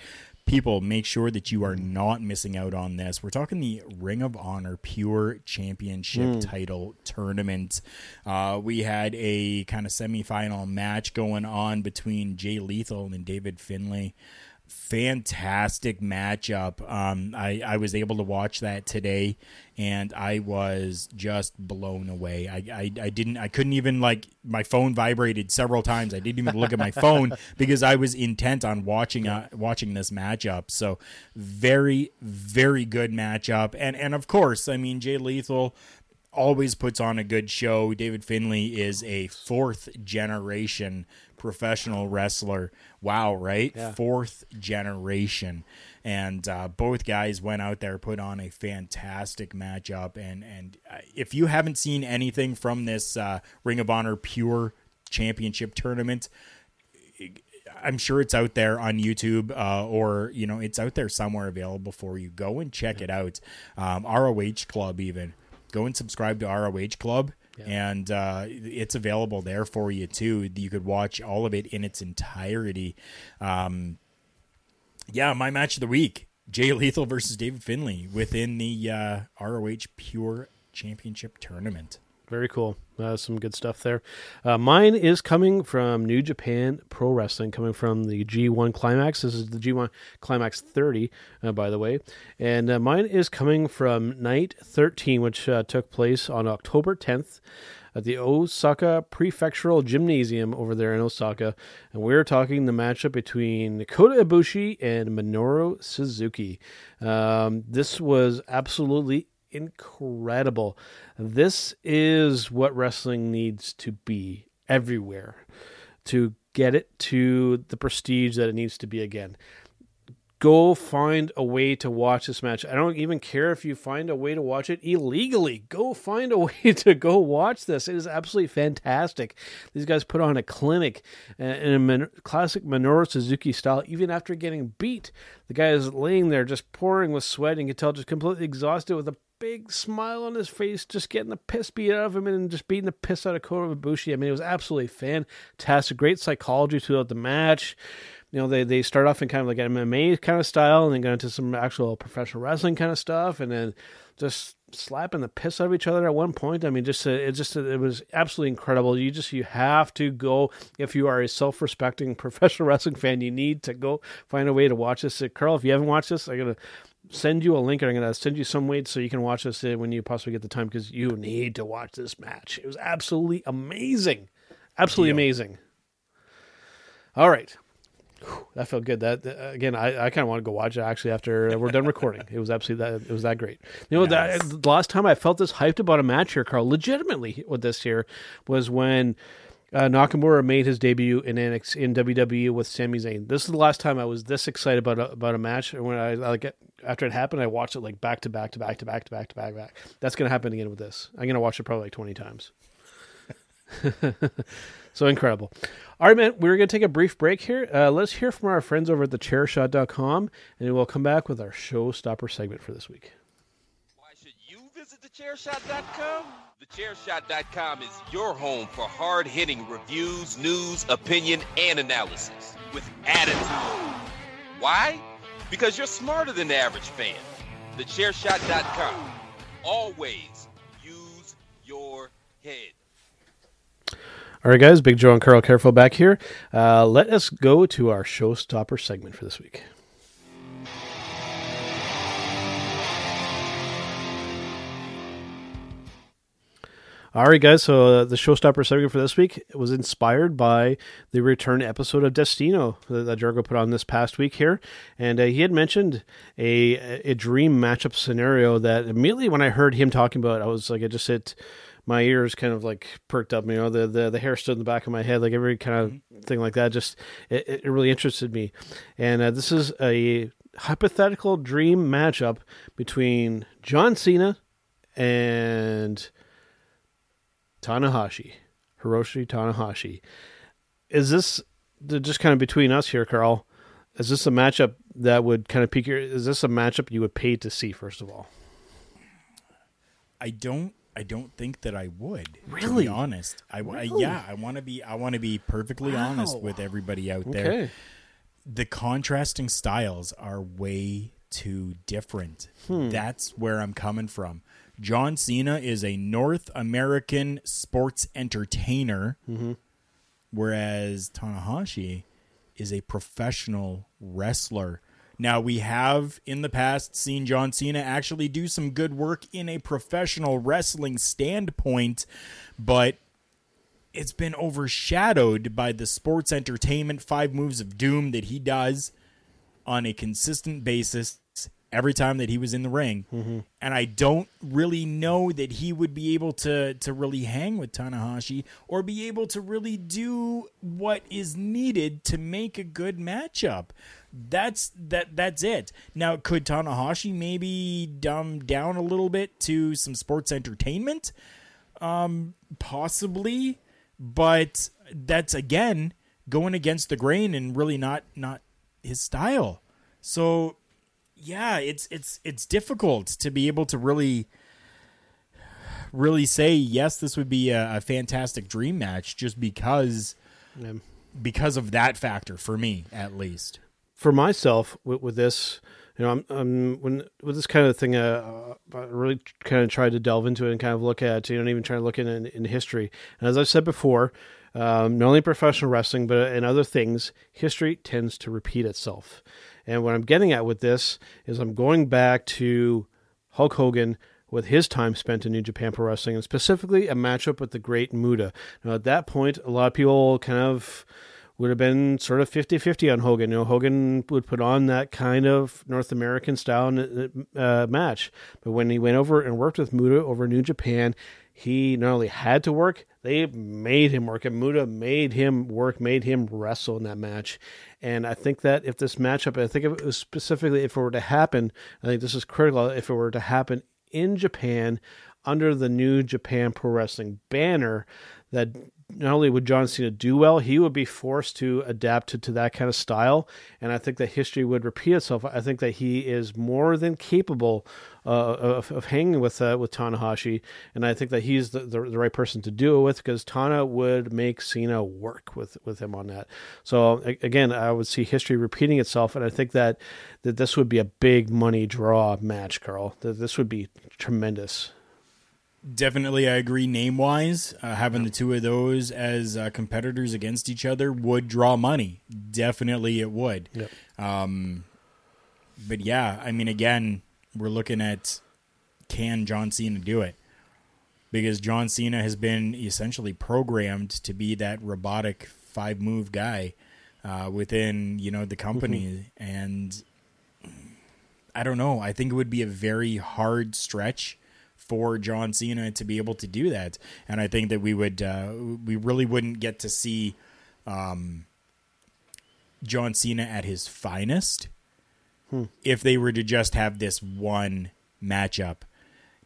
[0.46, 3.22] people make sure that you are not missing out on this.
[3.24, 7.82] We're talking the Ring of Honor Pure Championship title tournament.
[8.26, 13.60] Uh, we had a kind of semifinal match going on between Jay Lethal and David
[13.60, 14.14] Finlay
[14.72, 16.82] fantastic matchup.
[16.92, 19.38] Um, I, I was able to watch that today,
[19.78, 22.48] and I was just blown away.
[22.48, 26.14] I, I, I didn't I couldn't even like my phone vibrated several times.
[26.14, 29.94] I didn't even look at my phone because I was intent on watching uh, watching
[29.94, 30.72] this matchup.
[30.72, 31.00] So
[31.36, 35.76] very very good matchup, and and of course I mean Jay Lethal
[36.34, 37.94] always puts on a good show.
[37.94, 41.06] David Finlay is a fourth generation
[41.42, 42.72] professional wrestler.
[43.02, 43.74] Wow, right?
[43.76, 43.94] Yeah.
[43.94, 45.64] Fourth generation.
[46.04, 50.18] And uh, both guys went out there, put on a fantastic matchup.
[50.18, 54.76] And, and uh, if you haven't seen anything from this uh, Ring of Honor Pure
[55.10, 56.30] Championship tournament,
[57.84, 61.48] I'm sure it's out there on YouTube uh, or you know it's out there somewhere
[61.48, 62.30] available for you.
[62.30, 63.40] Go and check it out.
[63.78, 65.34] Um, ROH Club even
[65.72, 67.32] go and subscribe to ROH Club.
[67.66, 70.50] And uh, it's available there for you too.
[70.56, 72.96] You could watch all of it in its entirety.
[73.40, 73.98] Um,
[75.12, 79.88] yeah, my match of the week: Jay Lethal versus David Finlay within the uh, ROH
[79.98, 82.00] Pure Championship tournament.
[82.32, 82.78] Very cool.
[82.98, 84.02] Uh, some good stuff there.
[84.46, 89.24] Uh, mine is coming from New Japan Pro Wrestling, coming from the G1 Climax.
[89.24, 89.90] This is the G1
[90.22, 91.12] Climax 30,
[91.44, 92.00] uh, by the way.
[92.40, 97.42] And uh, mine is coming from Night 13, which uh, took place on October 10th
[97.94, 101.54] at the Osaka Prefectural Gymnasium over there in Osaka.
[101.92, 106.62] And we're talking the matchup between Kota Ibushi and Minoru Suzuki.
[107.02, 110.78] Um, this was absolutely incredible.
[111.18, 115.46] This is what wrestling needs to be everywhere
[116.06, 119.38] to get it to the prestige that it needs to be again.
[120.40, 122.66] Go find a way to watch this match.
[122.66, 125.66] I don't even care if you find a way to watch it illegally.
[125.70, 127.88] Go find a way to go watch this.
[127.88, 129.36] It is absolutely fantastic.
[129.74, 131.04] These guys put on a clinic
[131.40, 135.12] uh, in a classic Minoru Suzuki style, even after getting beat.
[135.48, 138.46] The guy is laying there just pouring with sweat and you can tell just completely
[138.46, 142.16] exhausted with a big smile on his face, just getting the piss beat out of
[142.16, 144.14] him and just beating the piss out of Kota Ibushi.
[144.14, 145.98] I mean, it was absolutely fantastic.
[145.98, 147.76] Great psychology throughout the match.
[148.32, 150.86] You know, they, they start off in kind of like an MMA kind of style
[150.86, 153.74] and then go into some actual professional wrestling kind of stuff and then
[154.16, 156.64] just slapping the piss out of each other at one point.
[156.64, 158.98] I mean, just uh, it just it was absolutely incredible.
[158.98, 163.22] You just you have to go if you are a self-respecting professional wrestling fan.
[163.22, 165.22] You need to go find a way to watch this.
[165.22, 166.56] Uh, Karl, if you haven't watched this, I'm gonna
[167.12, 167.82] send you a link.
[167.82, 170.32] And I'm gonna send you some way so you can watch this when you possibly
[170.34, 172.60] get the time because you need to watch this match.
[172.64, 174.30] It was absolutely amazing,
[174.78, 175.18] absolutely Deal.
[175.18, 175.58] amazing.
[177.16, 177.56] All right.
[178.24, 179.00] Whew, That felt good.
[179.00, 181.86] That again, I, I kind of want to go watch it actually after we're done
[181.86, 182.22] recording.
[182.32, 183.60] It was absolutely that it was that great.
[183.90, 184.40] You know, Nice.
[184.42, 187.62] that, the last time I felt this hyped about a match here, Karl, legitimately with
[187.62, 188.06] this here,
[188.48, 189.16] was when
[189.74, 193.28] uh, Nakamura made his debut in NXT in WWE with Sami Zayn.
[193.28, 195.74] This is the last time I was this excited about a, about a match.
[195.74, 196.54] And when I like
[196.84, 199.12] after it happened, I watched it like back to back to back to back to
[199.12, 199.78] back to back to back.
[200.00, 201.10] That's gonna happen again with this.
[201.18, 202.52] I'm gonna watch it probably like 20 times.
[204.94, 205.52] so incredible.
[206.00, 207.70] All right, man, we're going to take a brief break here.
[207.74, 211.52] Uh, let's hear from our friends over at thechairshot.com, and we'll come back with our
[211.52, 213.14] showstopper segment for this week.
[213.98, 216.26] Why should you visit thechairshot.com?
[216.62, 223.36] Thechairshot.com is your home for hard hitting reviews, news, opinion, and analysis with attitude.
[224.60, 225.00] Why?
[225.50, 227.16] Because you're smarter than the average fan.
[227.78, 229.12] Thechairshot.com.
[229.64, 230.48] Always
[230.84, 231.36] use
[231.66, 232.12] your
[232.44, 232.72] head.
[234.44, 236.18] All right, guys, Big Joe and Karl Karufel back here.
[236.54, 239.64] Uh, let us go to our showstopper segment for this week.
[247.14, 247.64] All right, guys.
[247.64, 250.78] So uh, the showstopper segment for this week was inspired by
[251.12, 254.62] the return episode of Destino that, that Jargo put on this past week here,
[254.98, 256.06] and uh, he had mentioned
[256.38, 260.48] a a dream matchup scenario that immediately when I heard him talking about, it, I
[260.48, 261.36] was like, I just hit
[261.86, 263.46] my ears kind of like perked up.
[263.46, 265.58] You know, the the, the hair stood in the back of my head, like every
[265.58, 266.72] kind of thing like that.
[266.72, 266.96] Just
[267.30, 268.54] it, it really interested me,
[268.98, 272.38] and uh, this is a hypothetical dream matchup
[272.78, 274.38] between John Cena
[274.96, 276.10] and
[277.62, 278.34] Tanahashi,
[278.84, 280.02] Hiroshi Tanahashi.
[280.90, 281.42] Is this
[281.86, 283.46] just kind of between us here, Karl?
[283.98, 285.98] Is this a matchup that would kind of pique your?
[285.98, 287.72] Is this a matchup you would pay to see?
[287.72, 288.28] First of all,
[290.20, 290.74] I don't.
[290.96, 292.26] I don't think that I would.
[292.34, 292.84] To Really?
[292.84, 294.24] be honest, I, I- yeah.
[294.28, 294.84] I want to be.
[294.84, 297.72] I want to be perfectly honest with everybody out there.
[298.46, 302.50] the contrasting styles are way too different.
[302.68, 302.90] Hmm.
[302.90, 304.42] That's where I'm coming from.
[304.82, 309.54] John Cena is a North American sports entertainer, Mm-hmm.
[310.32, 312.04] whereas Tanahashi
[312.58, 314.82] is a professional wrestler.
[315.18, 319.48] Now, we have in the past seen John Cena actually do some good work in
[319.50, 322.06] a professional wrestling standpoint,
[322.58, 322.98] but
[323.94, 328.92] it's been overshadowed by the sports entertainment five moves of doom that he does
[329.66, 331.20] on a consistent basis
[331.72, 333.06] every time that he was in the ring,
[333.62, 337.72] and I don't really know that he would be able to to really hang with
[337.72, 343.68] Tanahashi or be able to really do what is needed to make a good matchup.
[344.12, 345.72] That's that that's it.
[345.96, 351.14] Now, could Tanahashi maybe dumb down a little bit to some sports entertainment?
[351.80, 353.60] Um, possibly,
[353.98, 355.94] but that's again
[356.30, 358.42] going against the grain and really not not
[358.84, 359.62] his style.
[360.02, 360.58] So
[361.22, 364.28] yeah, it's it's it's difficult to be able to really
[365.94, 370.16] really say yes, this would be a, a fantastic dream match just because
[370.60, 370.74] Yeah.
[371.22, 373.60] because of that factor for me at least.
[373.94, 375.60] for myself with, with this,
[375.98, 379.70] you know, I'm, I'm when with this kind of thing, uh, I really kind of
[379.70, 381.84] tried to delve into it and kind of look at, you know, even try to
[381.84, 382.90] look in, in, in history.
[383.20, 384.12] And as I've said before,
[384.56, 389.22] um, not only professional wrestling, but in other things, history tends to repeat itself.
[389.66, 392.88] And what I'm getting at with this is I'm going back to
[393.32, 393.98] Hulk Hogan
[394.30, 397.60] with his time spent in New Japan Pro Wrestling, and specifically a matchup with the
[397.60, 398.32] Great Muta.
[398.64, 400.86] Now, at that point, a lot of people kind of
[401.38, 403.32] would have been sort of 50-50 on Hogan.
[403.32, 406.68] You know, Hogan would put on that kind of North American style
[407.36, 408.12] uh, match.
[408.42, 410.96] But when he went over and worked with Muda over New Japan,
[411.34, 414.26] he not only had to work, they made him work.
[414.26, 417.40] And Muta made him work, made him wrestle in that match.
[417.82, 420.80] And I think that if this matchup, I think if it was specifically if it
[420.80, 421.52] were to happen,
[421.84, 422.68] I think this is critical.
[422.68, 424.80] If it were to happen in Japan
[425.26, 427.86] under the New Japan Pro Wrestling banner,
[428.32, 428.50] that
[428.98, 432.32] not only would John Cena do well, he would be forced to adapt to, to
[432.34, 433.28] that kind of style.
[433.60, 435.26] And I think that history would repeat itself.
[435.26, 437.66] I think that he is more than capable
[438.06, 440.42] uh, of, of hanging with uh, with Tanahashi.
[440.74, 443.24] And I think that he's the, the, the right person to do it with because
[443.24, 446.28] Tana would make Cena work with, with him on that.
[446.64, 449.16] So, again, I would see history repeating itself.
[449.16, 449.80] And I think that,
[450.24, 452.96] that this would be a big money draw match, Karl.
[453.02, 453.68] That this would be
[453.98, 454.72] tremendous.
[455.76, 456.66] Definitely, I agree.
[456.66, 461.28] Name wise, uh, having the two of those as uh, competitors against each other would
[461.28, 462.02] draw money.
[462.32, 463.48] Definitely, it would.
[463.54, 463.70] Yep.
[464.00, 464.64] Um,
[465.68, 467.04] but yeah, I mean, again,
[467.36, 468.22] we're looking at
[468.90, 470.16] can John Cena do it?
[471.12, 476.54] Because John Cena has been essentially programmed to be that robotic five move guy
[477.04, 479.84] uh, within you know the company, and
[481.36, 481.80] I don't know.
[481.80, 484.18] I think it would be a very hard stretch
[484.72, 488.02] for John Cena to be able to do that, and I think that we would
[488.02, 488.32] uh,
[488.66, 490.16] we really wouldn't get to see
[490.66, 491.26] um,
[492.64, 494.48] John Cena at his finest
[495.62, 498.60] if they were to just have this one matchup.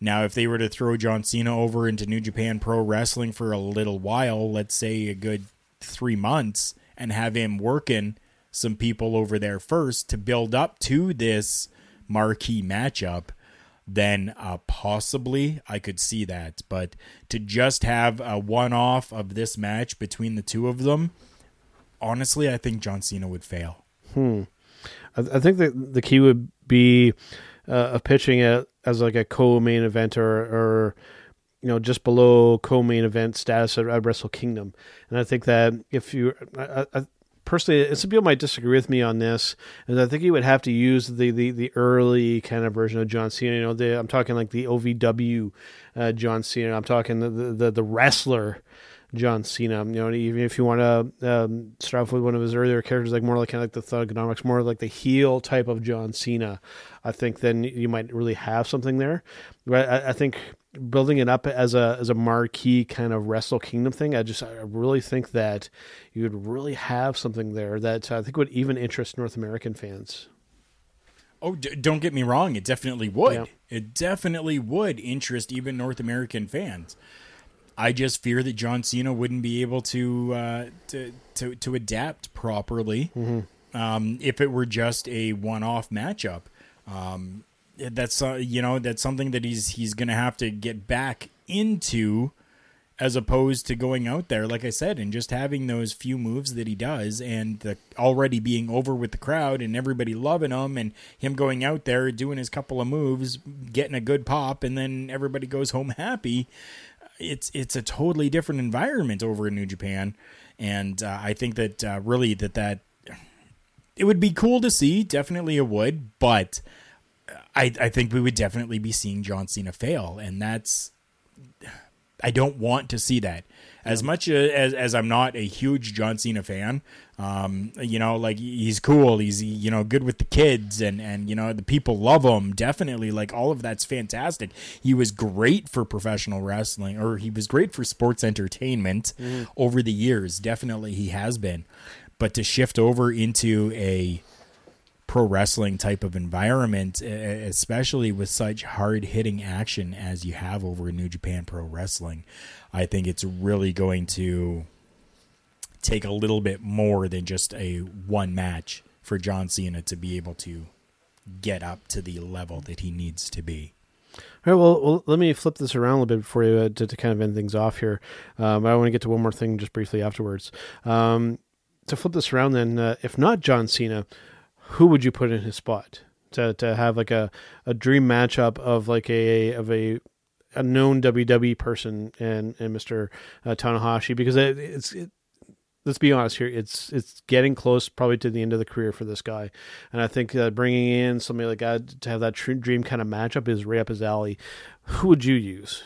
[0.02, 3.52] Now, if they were to throw John Cena over into New Japan Pro Wrestling for
[3.52, 5.46] a little while, let's say a good
[5.80, 8.18] three months, and have him working
[8.50, 11.70] some people over there first to build up to this
[12.08, 13.26] marquee matchup,
[13.88, 16.62] then uh, possibly I could see that.
[16.70, 16.96] But
[17.30, 21.12] to just have a one off of this match between the two of them,
[22.02, 23.86] honestly, I think John Cena would fail.
[25.16, 27.14] I, I think that the key would be
[27.68, 30.96] uh, pitching it as like a co-main event or, or
[31.62, 34.74] you know just below co-main event status at, at Wrestle Kingdom.
[35.10, 37.06] And I think that if you, I, I,
[37.46, 39.56] personally, some people might disagree with me on this,
[39.88, 43.00] is I think you would have to use the the, the early kind of version
[43.00, 43.56] of John Cena.
[43.56, 45.52] You know, the, I'm talking like the OVW
[45.96, 46.76] uh, John Cena.
[46.76, 48.62] I'm talking the the, the wrestler.
[49.14, 49.86] John Cena.
[49.86, 52.82] You know, even if you want to um, start off with one of his earlier
[52.82, 55.82] characters, like more like kind of like the Thuganomics, more like the heel type of
[55.82, 56.60] John Cena,
[57.04, 59.24] I think then you might really have something there.
[59.66, 60.38] But I, I think
[60.90, 64.44] building it up as a as a marquee kind of Wrestle Kingdom thing, I just
[64.44, 65.70] I really think that
[66.14, 70.30] you would really have something there that I think would even interest North American fans.
[71.42, 72.56] Oh, d- don't get me wrong.
[72.56, 73.34] It definitely would.
[73.36, 73.46] Yeah.
[73.70, 76.96] It definitely would interest even North American fans.
[77.78, 82.34] I just fear that John Cena wouldn't be able to uh, to, to to adapt
[82.34, 83.12] properly
[83.74, 86.44] um, if it were just a one-off matchup.
[86.88, 87.44] Um,
[87.78, 91.30] that's uh, you know that's something that he's he's going to have to get back
[91.48, 92.32] into
[92.98, 96.54] as opposed to going out there like I said and just having those few moves
[96.54, 100.78] that he does and the already being over with the crowd and everybody loving him
[100.78, 103.38] and him going out there doing his couple of moves
[103.74, 106.48] getting a good pop and then everybody goes home happy
[107.20, 110.16] it's it's a totally different environment over in New Japan.
[110.58, 112.80] And uh, I think that uh, really that that
[113.96, 115.04] it would be cool to see.
[115.04, 116.18] Definitely it would.
[116.20, 116.62] But
[117.56, 120.92] I, I think we would definitely be seeing John Cena fail, and that's
[122.24, 123.46] I don't want to see that.
[123.86, 126.82] As much as as I'm not a huge John Cena fan,
[127.20, 131.30] um, you know, like he's cool, he's you know good with the kids, and and
[131.30, 132.54] you know the people love him.
[132.54, 134.50] Definitely, like all of that's fantastic.
[134.82, 139.14] He was great for professional wrestling, or he was great for sports entertainment
[139.56, 140.40] over the years.
[140.40, 141.66] Definitely, he has been.
[142.18, 144.22] But to shift over into a
[145.08, 150.90] pro wrestling type of environment, especially with such hard hitting action as you have over
[150.90, 152.24] in New Japan Pro Wrestling,
[152.74, 154.66] I think it's really going to
[155.82, 160.18] take a little bit more than just a one match for John Cena to be
[160.18, 160.66] able to
[161.42, 163.74] get up to the level that he needs to be.
[164.18, 166.70] All right, well, well, let me flip this around a little bit before you uh,
[166.70, 168.00] to, to kind of end things off here.
[168.40, 170.52] Um, I want to get to one more thing just briefly afterwards.
[170.86, 171.40] Um,
[171.88, 174.06] to flip this around, then, uh, if not John Cena,
[174.70, 176.02] who would you put in his spot
[176.32, 177.32] to to have like a,
[177.66, 180.00] a dream matchup of like a of a
[180.56, 183.10] a known WWE person and and Mister
[183.46, 185.12] uh, Tanahashi because it, it's it,
[185.86, 188.92] let's be honest here it's it's getting close probably to the end of the career
[188.92, 189.52] for this guy
[189.94, 193.02] and I think uh, bringing in somebody like that to have that tr- dream kind
[193.02, 194.38] of matchup is right up his alley.
[194.84, 195.84] Who would you use?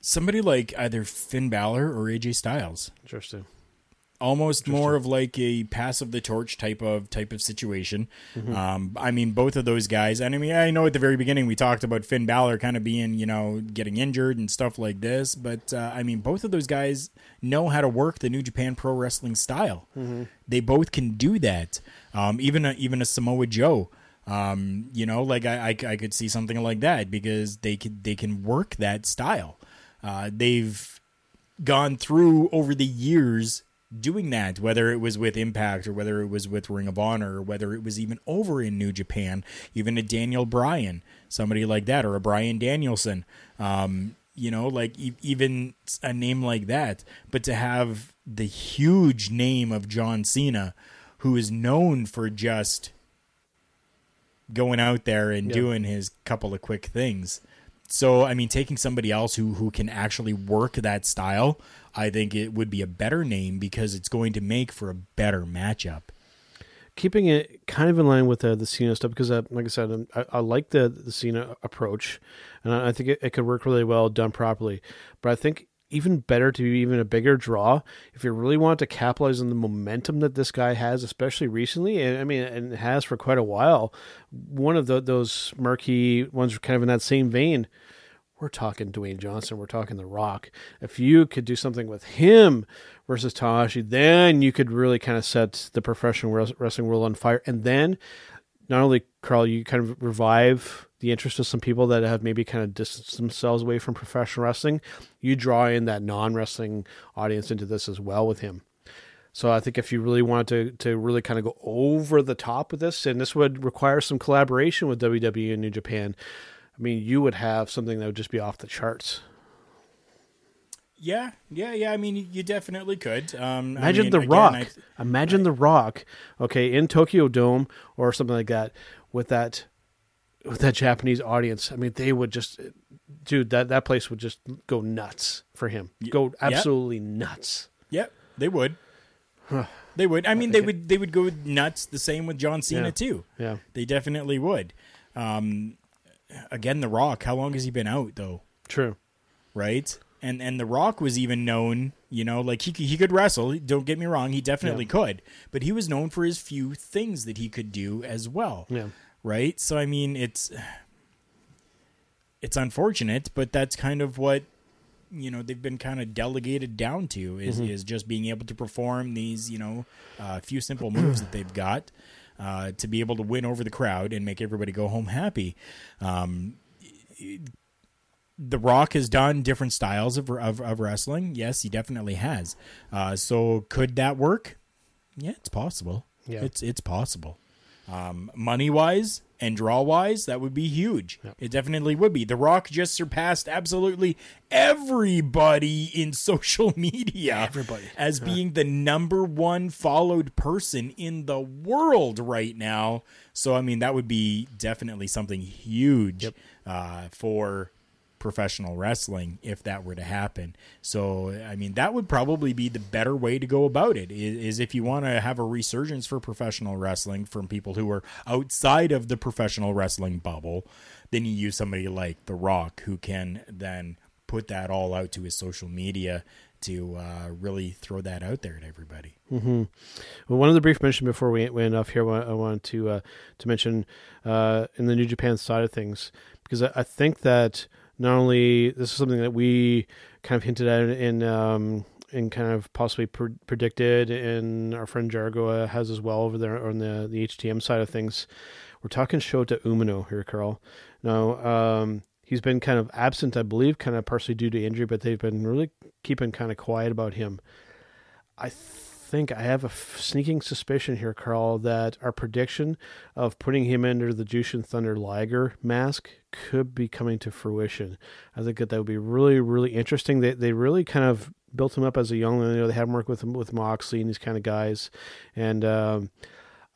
[0.00, 2.90] Somebody like either Finn Balor or AJ Styles.
[3.02, 3.46] Interesting.
[4.20, 8.08] Almost more of like a pass of the torch type of type of situation.
[8.56, 11.16] Um, I mean, both of those guys, and I mean, I know at the very
[11.16, 14.78] beginning we talked about Finn Balor kind of being, you know, getting injured and stuff
[14.78, 17.10] like this, but uh, I mean, both of those guys
[17.42, 19.88] know how to work the New Japan Pro Wrestling style.
[20.48, 21.80] They both can do that.
[22.14, 23.90] Um, even a, even a Samoa Joe.
[24.26, 28.04] Um, you know, like I, I, I could see something like that because they could
[28.04, 29.58] they can work that style.
[30.02, 30.98] Uh, they've
[31.62, 33.63] gone through over the years
[34.00, 37.36] doing that, whether it was with Impact or whether it was with Ring of Honor
[37.36, 41.86] or whether it was even over in New Japan, even a Daniel Bryan, somebody like
[41.86, 43.24] that, or a Brian Danielson.
[43.58, 47.04] Um, you know, like e- even a name like that.
[47.30, 50.74] But to have the huge name of John Cena,
[51.18, 52.90] who is known for just
[54.52, 57.40] going out there and doing his couple of quick things.
[57.88, 61.60] So, I mean, taking somebody else who who can actually work that style,
[61.96, 64.94] I think it would be a better name because it's going to make for a
[64.94, 66.02] better matchup.
[66.96, 69.68] keeping it kind of in line with the the Cena stuff because, uh, like I
[69.68, 72.20] said, um, I, I like the the Cena approach,
[72.62, 74.80] and I, I think it, it could work really well done properly.
[75.22, 77.80] But I think even better to be even a bigger draw
[78.14, 82.02] if you really want to capitalize on the momentum that this guy has, especially recently,
[82.02, 83.92] and I mean, and has for quite a while.
[84.30, 87.68] One of the, those murky ones, kind of in that same vein.
[88.44, 89.56] We're talking Dwayne Johnson.
[89.56, 90.50] We're talking The Rock.
[90.82, 92.66] If you could do something with him
[93.06, 97.40] versus Tanahashi, then you could really kind of set the professional wrestling world on fire.
[97.46, 97.96] And then,
[98.68, 102.44] not only Karl, you kind of revive the interest of some people that have maybe
[102.44, 104.82] kind of distanced themselves away from professional wrestling.
[105.22, 106.84] You draw in that non-wrestling
[107.16, 108.60] audience into this as well with him.
[109.32, 112.34] So I think if you really wanted to to really kind of go over the
[112.34, 116.14] top with this, and this would require some collaboration with WWE and New Japan.
[116.78, 119.20] I mean, you would have something that would just be off the charts.
[120.96, 121.92] Yeah, yeah, yeah.
[121.92, 123.34] I mean, you definitely could.
[123.34, 124.54] Um, I Imagine mean, The again, Rock.
[124.98, 126.04] I- Imagine The Rock,
[126.40, 128.72] okay, in Tokyo Dome or something like that,
[129.12, 129.66] with that
[130.44, 131.72] with that Japanese audience.
[131.72, 132.60] I mean, they would just,
[133.24, 135.90] dude, that that place would just go nuts for him.
[136.10, 137.68] Go absolutely nuts.
[137.90, 138.76] Yep, they would.
[139.96, 140.26] they would.
[140.26, 140.88] I mean, they would.
[140.88, 141.86] They would go nuts.
[141.86, 142.90] The same with John Cena Yeah.
[142.92, 143.24] too.
[143.38, 143.56] Yeah.
[143.74, 144.72] They definitely would.
[145.16, 145.76] Um,
[146.50, 147.24] again, The Rock.
[147.24, 148.42] How long has he been out though?
[148.68, 148.96] True.
[149.54, 149.96] Right.
[150.22, 151.92] And and The Rock was even known.
[152.10, 153.58] You know, like he could- he could wrestle.
[153.58, 154.32] Don't get me wrong.
[154.32, 155.20] He definitely could.
[155.50, 158.66] But he was known for his few things that he could do as well.
[158.68, 158.88] Yeah.
[159.22, 159.58] Right.
[159.58, 160.50] So I mean, it's
[162.40, 164.42] it's unfortunate, but that's kind of what
[165.10, 168.54] you know they've been kind of delegated down to is is just being able to
[168.54, 169.84] perform these you know
[170.18, 171.90] uh, few simple moves that they've got
[172.38, 175.56] uh, to be able to win over the crowd and make everybody go home happy.
[176.00, 176.54] Um,
[178.38, 181.34] the Rock has done different styles of, of, of wrestling.
[181.34, 182.56] Yes, he definitely has.
[182.92, 184.58] Uh, so could that work?
[185.16, 186.06] Yeah, it's possible.
[186.26, 186.42] Yeah.
[186.42, 187.38] It's it's possible.
[187.90, 191.20] Um, money wise and draw wise, that would be huge.
[191.38, 192.24] It definitely would be.
[192.24, 194.16] The Rock just surpassed absolutely
[194.50, 197.36] everybody in social media.
[197.36, 197.84] Everybody.
[197.96, 203.02] as being the number one followed person in the world right now.
[203.34, 206.32] So I mean, that would be definitely something huge
[206.64, 207.70] uh, for
[208.24, 210.56] professional wrestling if that were to happen.
[210.80, 214.10] So I mean, that would probably be the better way to go about it.
[214.10, 217.90] Is, is if you want to have a resurgence for professional wrestling from people who
[217.90, 220.66] are outside of the professional wrestling bubble,
[221.10, 225.20] then you use somebody like The Rock who can then put that all out to
[225.20, 226.24] his social media
[226.62, 229.16] to uh, really throw that out there to everybody.
[230.28, 233.00] Well, one of the brief mention before we went off here, I wanted to uh,
[233.38, 233.84] to mention
[234.24, 236.10] uh, in the New Japan side of things
[236.42, 237.66] because I, I think that
[237.98, 239.86] not only this is something that we
[240.22, 245.10] kind of hinted at in um, and kind of possibly pre- predicted, and our friend
[245.10, 248.26] Jargo has as well over there on the the HTM side of things.
[248.82, 250.60] We're talking Shota Umino here, Karl.
[251.02, 254.84] Now, um, he's been kind of absent, I believe, kind of partially due to injury,
[254.84, 255.70] but they've been really
[256.02, 257.40] keeping kind of quiet about him.
[258.36, 262.76] I think I have a f- sneaking suspicion here, Karl, that our prediction
[263.14, 266.10] of putting him under the Jushin Thunder Liger mask
[266.50, 267.96] could be coming to fruition.
[268.36, 270.20] I think that that would be really, really interesting.
[270.20, 272.40] They they really kind of built him up as a young.
[272.40, 274.90] You know, they have him work with him with Moxley and these kind of guys,
[275.36, 275.64] and.
[275.64, 276.10] Um,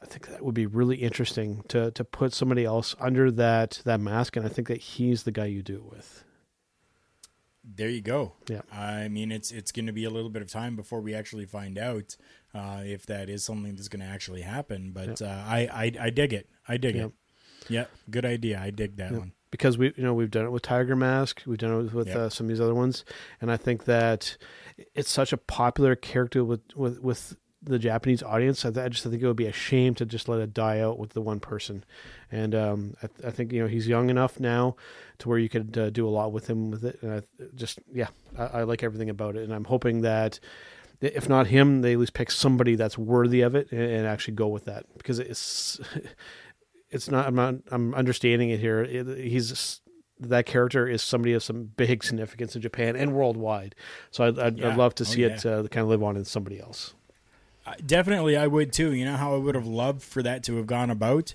[0.00, 3.98] I think that would be really interesting to to put somebody else under that that
[3.98, 6.22] mask, and I think that he's the guy you do it with.
[7.64, 8.34] There you go.
[8.48, 8.62] Yeah.
[8.72, 11.46] I mean, it's it's going to be a little bit of time before we actually
[11.46, 12.16] find out
[12.54, 14.92] uh, if that is something that's going to actually happen.
[14.92, 16.48] But uh, I, I I dig it.
[16.68, 17.06] I dig Yep.
[17.06, 17.12] it.
[17.68, 18.60] Yeah, good idea.
[18.62, 19.32] I dig that one.
[19.50, 22.08] Because we you know we've done it with Tiger Mask, we've done it with, with
[22.08, 22.16] Yep.
[22.16, 23.04] uh, some of these other ones,
[23.40, 24.36] and I think that
[24.94, 28.64] it's such a popular character with with with the Japanese audience.
[28.64, 30.78] I, th- I just think it would be a shame to just let it die
[30.80, 31.84] out with the one person,
[32.30, 34.76] and um, I, I think you know he's young enough now
[35.18, 37.22] to where you could uh, do a lot with him with it, and I
[37.56, 38.08] just yeah,
[38.38, 40.38] I, I like everything about it, and I'm hoping that.
[41.00, 44.48] If not him, they at least pick somebody that's worthy of it and actually go
[44.48, 45.78] with that because it's
[46.90, 47.26] it's not.
[47.26, 47.54] I'm not.
[47.70, 48.82] I'm understanding it here.
[48.82, 49.80] It, he's
[50.20, 53.74] that character is somebody of some big significance in Japan and worldwide.
[54.10, 54.70] So I'd, I'd, Yeah.
[54.70, 56.94] I'd love to Oh, see it uh, kind of live on in somebody else.
[57.64, 58.92] Uh, definitely, I would too.
[58.94, 61.34] You know how I would have loved for that to have gone about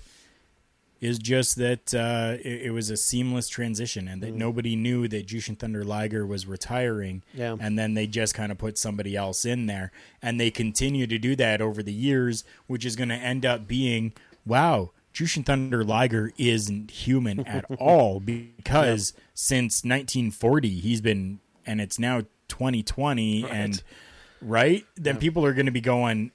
[1.00, 5.26] is just that uh, it, it was a seamless transition, and that nobody knew that
[5.26, 7.22] Jushin Thunder Liger was retiring.
[7.34, 7.56] Yeah.
[7.60, 11.18] and then they just kind of put somebody else in there, and they continue to
[11.18, 14.12] do that over the years, which is going to end up being
[14.46, 14.90] wow.
[15.14, 22.22] Jushin Thunder Liger isn't human at all because since 1940 he's been, and it's now
[22.48, 23.82] 2020, and
[24.42, 26.32] right, then people are going to be going,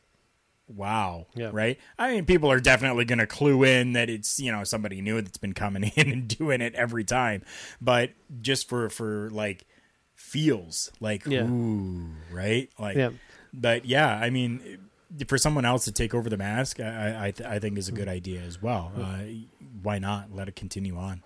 [0.68, 1.50] wow, Yeah.
[1.52, 1.78] right?
[1.98, 5.22] I mean, people are definitely going to clue in that it's you know somebody new
[5.22, 7.44] that's been coming in and doing it every time,
[7.82, 8.12] but
[8.42, 9.66] just for for like
[10.16, 11.44] feels like Yeah.
[11.48, 12.70] ooh, right?
[12.80, 12.96] Like,
[13.54, 14.80] but yeah, I mean.
[15.28, 17.92] For someone else to take over the mask, I I, th- I think is a
[17.92, 18.92] good idea as well.
[18.96, 19.20] Uh,
[19.82, 21.24] why not let it continue on?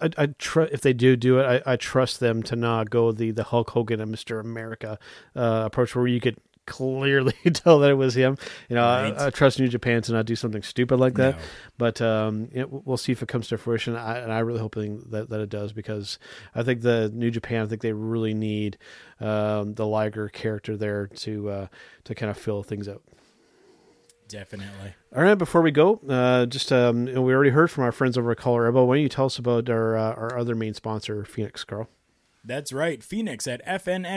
[0.00, 3.10] I, I tr- if they do do it, I, I trust them to not go
[3.12, 4.98] the the Hulk Hogan and Mister America
[5.34, 6.36] uh, approach where you could
[6.66, 8.36] clearly tell that it was him.
[8.68, 9.14] You know, Right.
[9.18, 11.36] I, I trust New Japan to not do something stupid like that.
[11.36, 11.42] No.
[11.78, 13.96] But um, you know, we'll see if it comes to fruition.
[13.96, 16.18] I, and I really hoping that, that it does because
[16.54, 18.78] I think the New Japan, I think they really need
[19.20, 21.66] um, the Liger character there to uh,
[22.04, 23.02] to kind of fill things out.
[24.32, 24.94] Definitely.
[25.14, 28.30] All right, before we go, uh, just um, we already heard from our friends over
[28.30, 28.86] at Collar Elbow.
[28.86, 31.90] Why don't you tell us about our uh, our other main sponsor, Fenix, Karl?
[32.42, 33.02] That's right.
[33.02, 34.12] Fenix at fnxfit.com.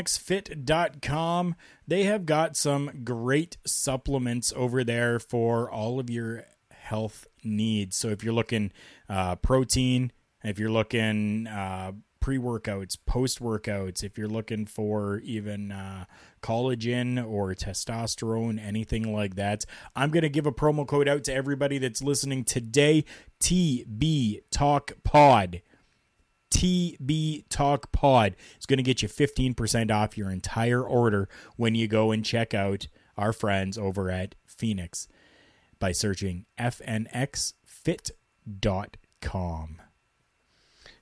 [1.85, 7.97] They have got some great supplements over there for all of your health needs.
[7.97, 8.71] So if you're looking
[9.09, 10.13] uh, protein,
[10.45, 11.91] if you're looking uh,
[12.25, 16.05] pre workouts, post workouts, if you're looking for even uh,
[16.41, 19.63] collagen or testosterone, anything like that,
[19.95, 23.05] I'm going to give a promo code out to everybody that's listening today
[23.41, 25.61] TB Talk Pod.
[26.49, 31.87] TB Talk Pod is going to get you 15% off your entire order when you
[31.87, 35.07] go and check out our friends over at Fenix
[35.77, 37.51] by searching fnxfit.com.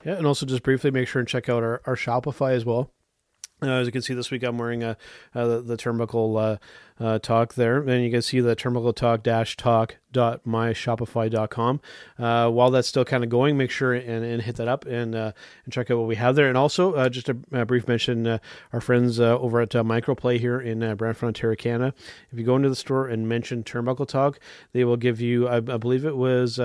[0.06, 2.92] Yeah, and also just briefly make sure and check out our, our Shopify as well.
[3.62, 4.96] Uh, as you can see this week, I'm wearing uh,
[5.34, 6.60] uh, the, the Turnbuckle
[7.00, 11.80] uh, uh, talk there, and you can see the Turnbuckle talk dash talk dot myshopify.com.
[12.20, 15.16] Uh, while that's still kind of going, make sure and, and hit that up and
[15.16, 15.34] and
[15.72, 16.50] check out what we have there.
[16.50, 18.40] And also, just a, a brief mention,
[18.74, 21.94] our friends over at Microplay here in uh, Brantford, Ontario, Canada.
[22.32, 24.40] If you go into the store and mention Turnbuckle Talk,
[24.74, 26.60] they will give you, I, I believe it was,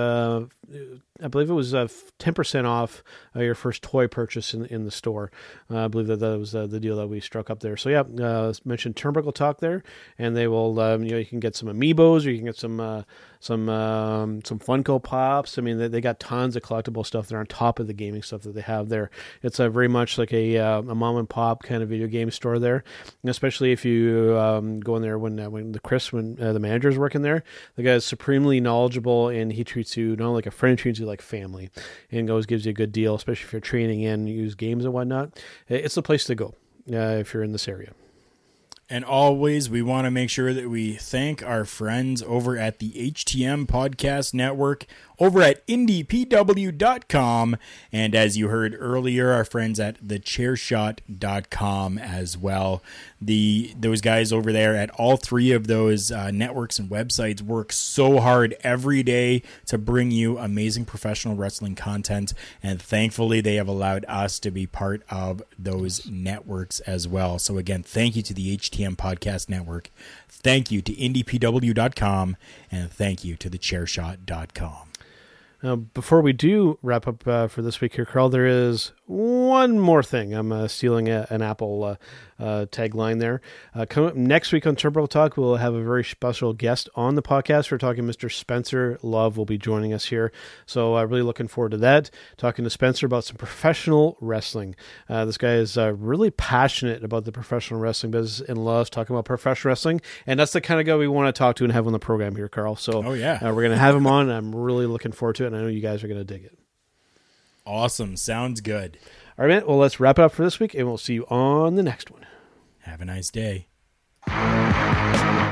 [1.21, 1.87] I believe it was uh,
[2.17, 3.03] ten percent off
[3.35, 5.31] uh, your first toy purchase in in the store.
[5.69, 7.77] Uh, I believe that that was uh, the deal that we struck up there.
[7.77, 9.83] So yeah, uh, mention Turnbuckle Talk there,
[10.17, 12.57] and they will, um, you know, you can get some amiibos or you can get
[12.57, 13.05] some.
[13.41, 15.57] Some um, some Funko Pops.
[15.57, 18.21] I mean, they, they got tons of collectible stuff there on top of the gaming
[18.21, 19.09] stuff that they have there.
[19.41, 22.31] It's a very much like a uh, a mom and pop kind of video game
[22.31, 22.83] store there,
[23.23, 26.51] and especially if you um, go in there when uh, when the Chris when uh,
[26.51, 27.43] the manager is working there.
[27.77, 30.99] The guy is supremely knowledgeable and he treats you not like a friend, he treats
[30.99, 31.69] you like family,
[32.11, 34.93] and always gives you a good deal, especially if you're training in use games and
[34.93, 35.41] whatnot.
[35.69, 36.55] It's the place to go
[36.91, 37.93] uh, if you're in this area.
[38.91, 42.89] And always, we want to make sure that we thank our friends over at the
[42.93, 44.87] HTM Podcast Network,
[45.19, 47.57] over at indypw.com,
[47.91, 52.81] and as you heard earlier, our friends at thechairshot.com as well.
[53.21, 57.71] The those guys over there at all three of those uh, networks and websites work
[57.71, 62.33] so hard every day to bring you amazing professional wrestling content,
[62.63, 67.39] and thankfully, they have allowed us to be part of those networks as well.
[67.39, 69.89] So again, thank you to the HTM Podcast Network.
[70.29, 72.37] Thank you to indypw.com
[72.71, 74.88] and thank you to thechairshot.com.
[75.61, 79.79] Now, before we do wrap up uh, for this week here, Karl, there is one
[79.79, 80.35] more thing.
[80.35, 81.95] I'm uh, stealing a, an Apple uh,
[82.37, 83.41] uh tagline there.
[83.73, 87.15] Uh, coming up next week on Turbo Talk, we'll have a very special guest on
[87.15, 87.71] the podcast.
[87.71, 88.31] We're talking Mr.
[88.31, 90.31] Spencer Love will be joining us here.
[90.67, 92.11] So, uh, really looking forward to that.
[92.37, 94.75] Talking to Spencer about some professional wrestling.
[95.07, 99.71] this guy is really passionate about the professional wrestling business and loves talking about professional
[99.71, 100.01] wrestling.
[100.27, 101.99] And that's the kind of guy we want to talk to and have on the
[101.99, 102.75] program here, Karl.
[102.75, 103.41] So, oh, yeah.
[103.41, 104.29] we're going to have him on.
[104.29, 106.45] I'm really looking forward to it and I know you guys are going to dig
[106.45, 106.58] it.
[107.69, 108.17] Awesome.
[108.17, 108.97] Sounds good.
[109.37, 109.67] All right, man.
[109.67, 112.09] Well, let's wrap it up for this week, and we'll see you on the next
[112.09, 112.25] one.
[112.79, 113.67] Have a nice day.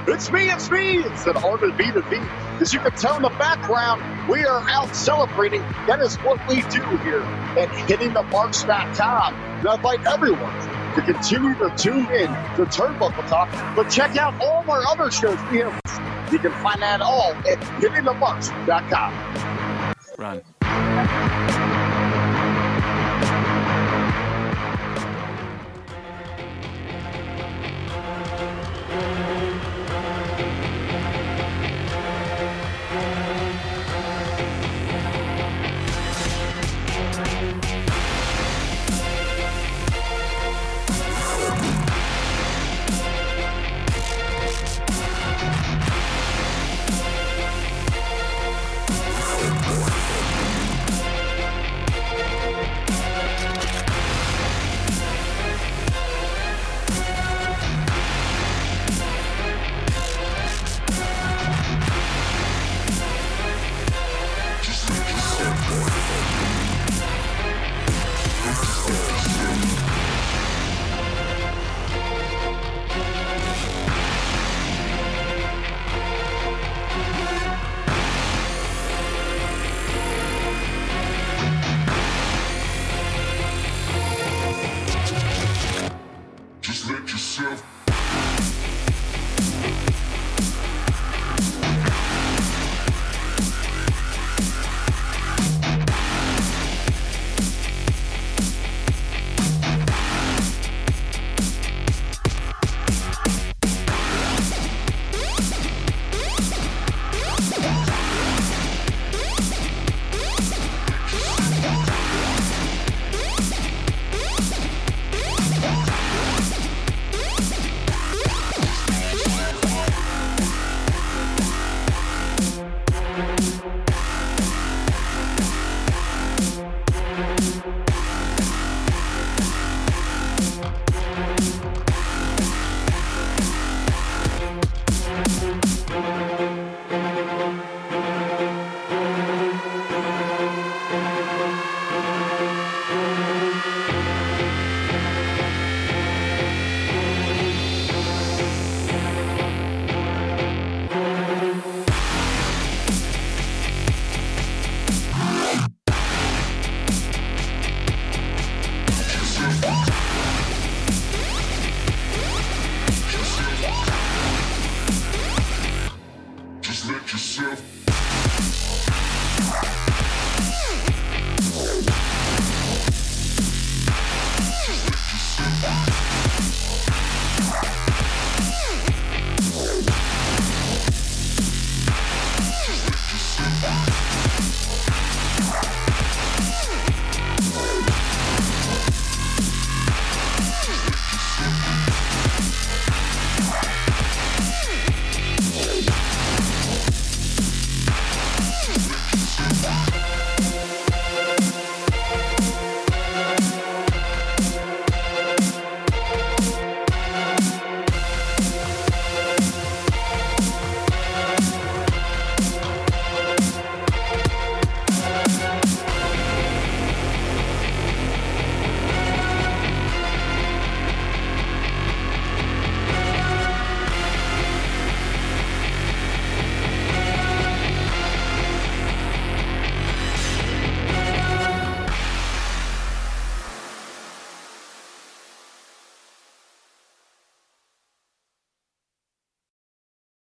[0.08, 0.98] It's me, it's me.
[0.98, 2.18] It's an Armin B to B.
[2.60, 5.62] As you can tell in the background, we are out celebrating.
[5.86, 9.36] That is what we do here at hittingthemarks.com.
[9.36, 10.60] And I'd like everyone
[10.96, 15.12] to continue to tune in to Turnbuckle Talk, but check out all of our other
[15.12, 15.80] shows we have.
[16.32, 19.94] You can find that all at hittingthemarks.com.
[20.18, 20.42] Run.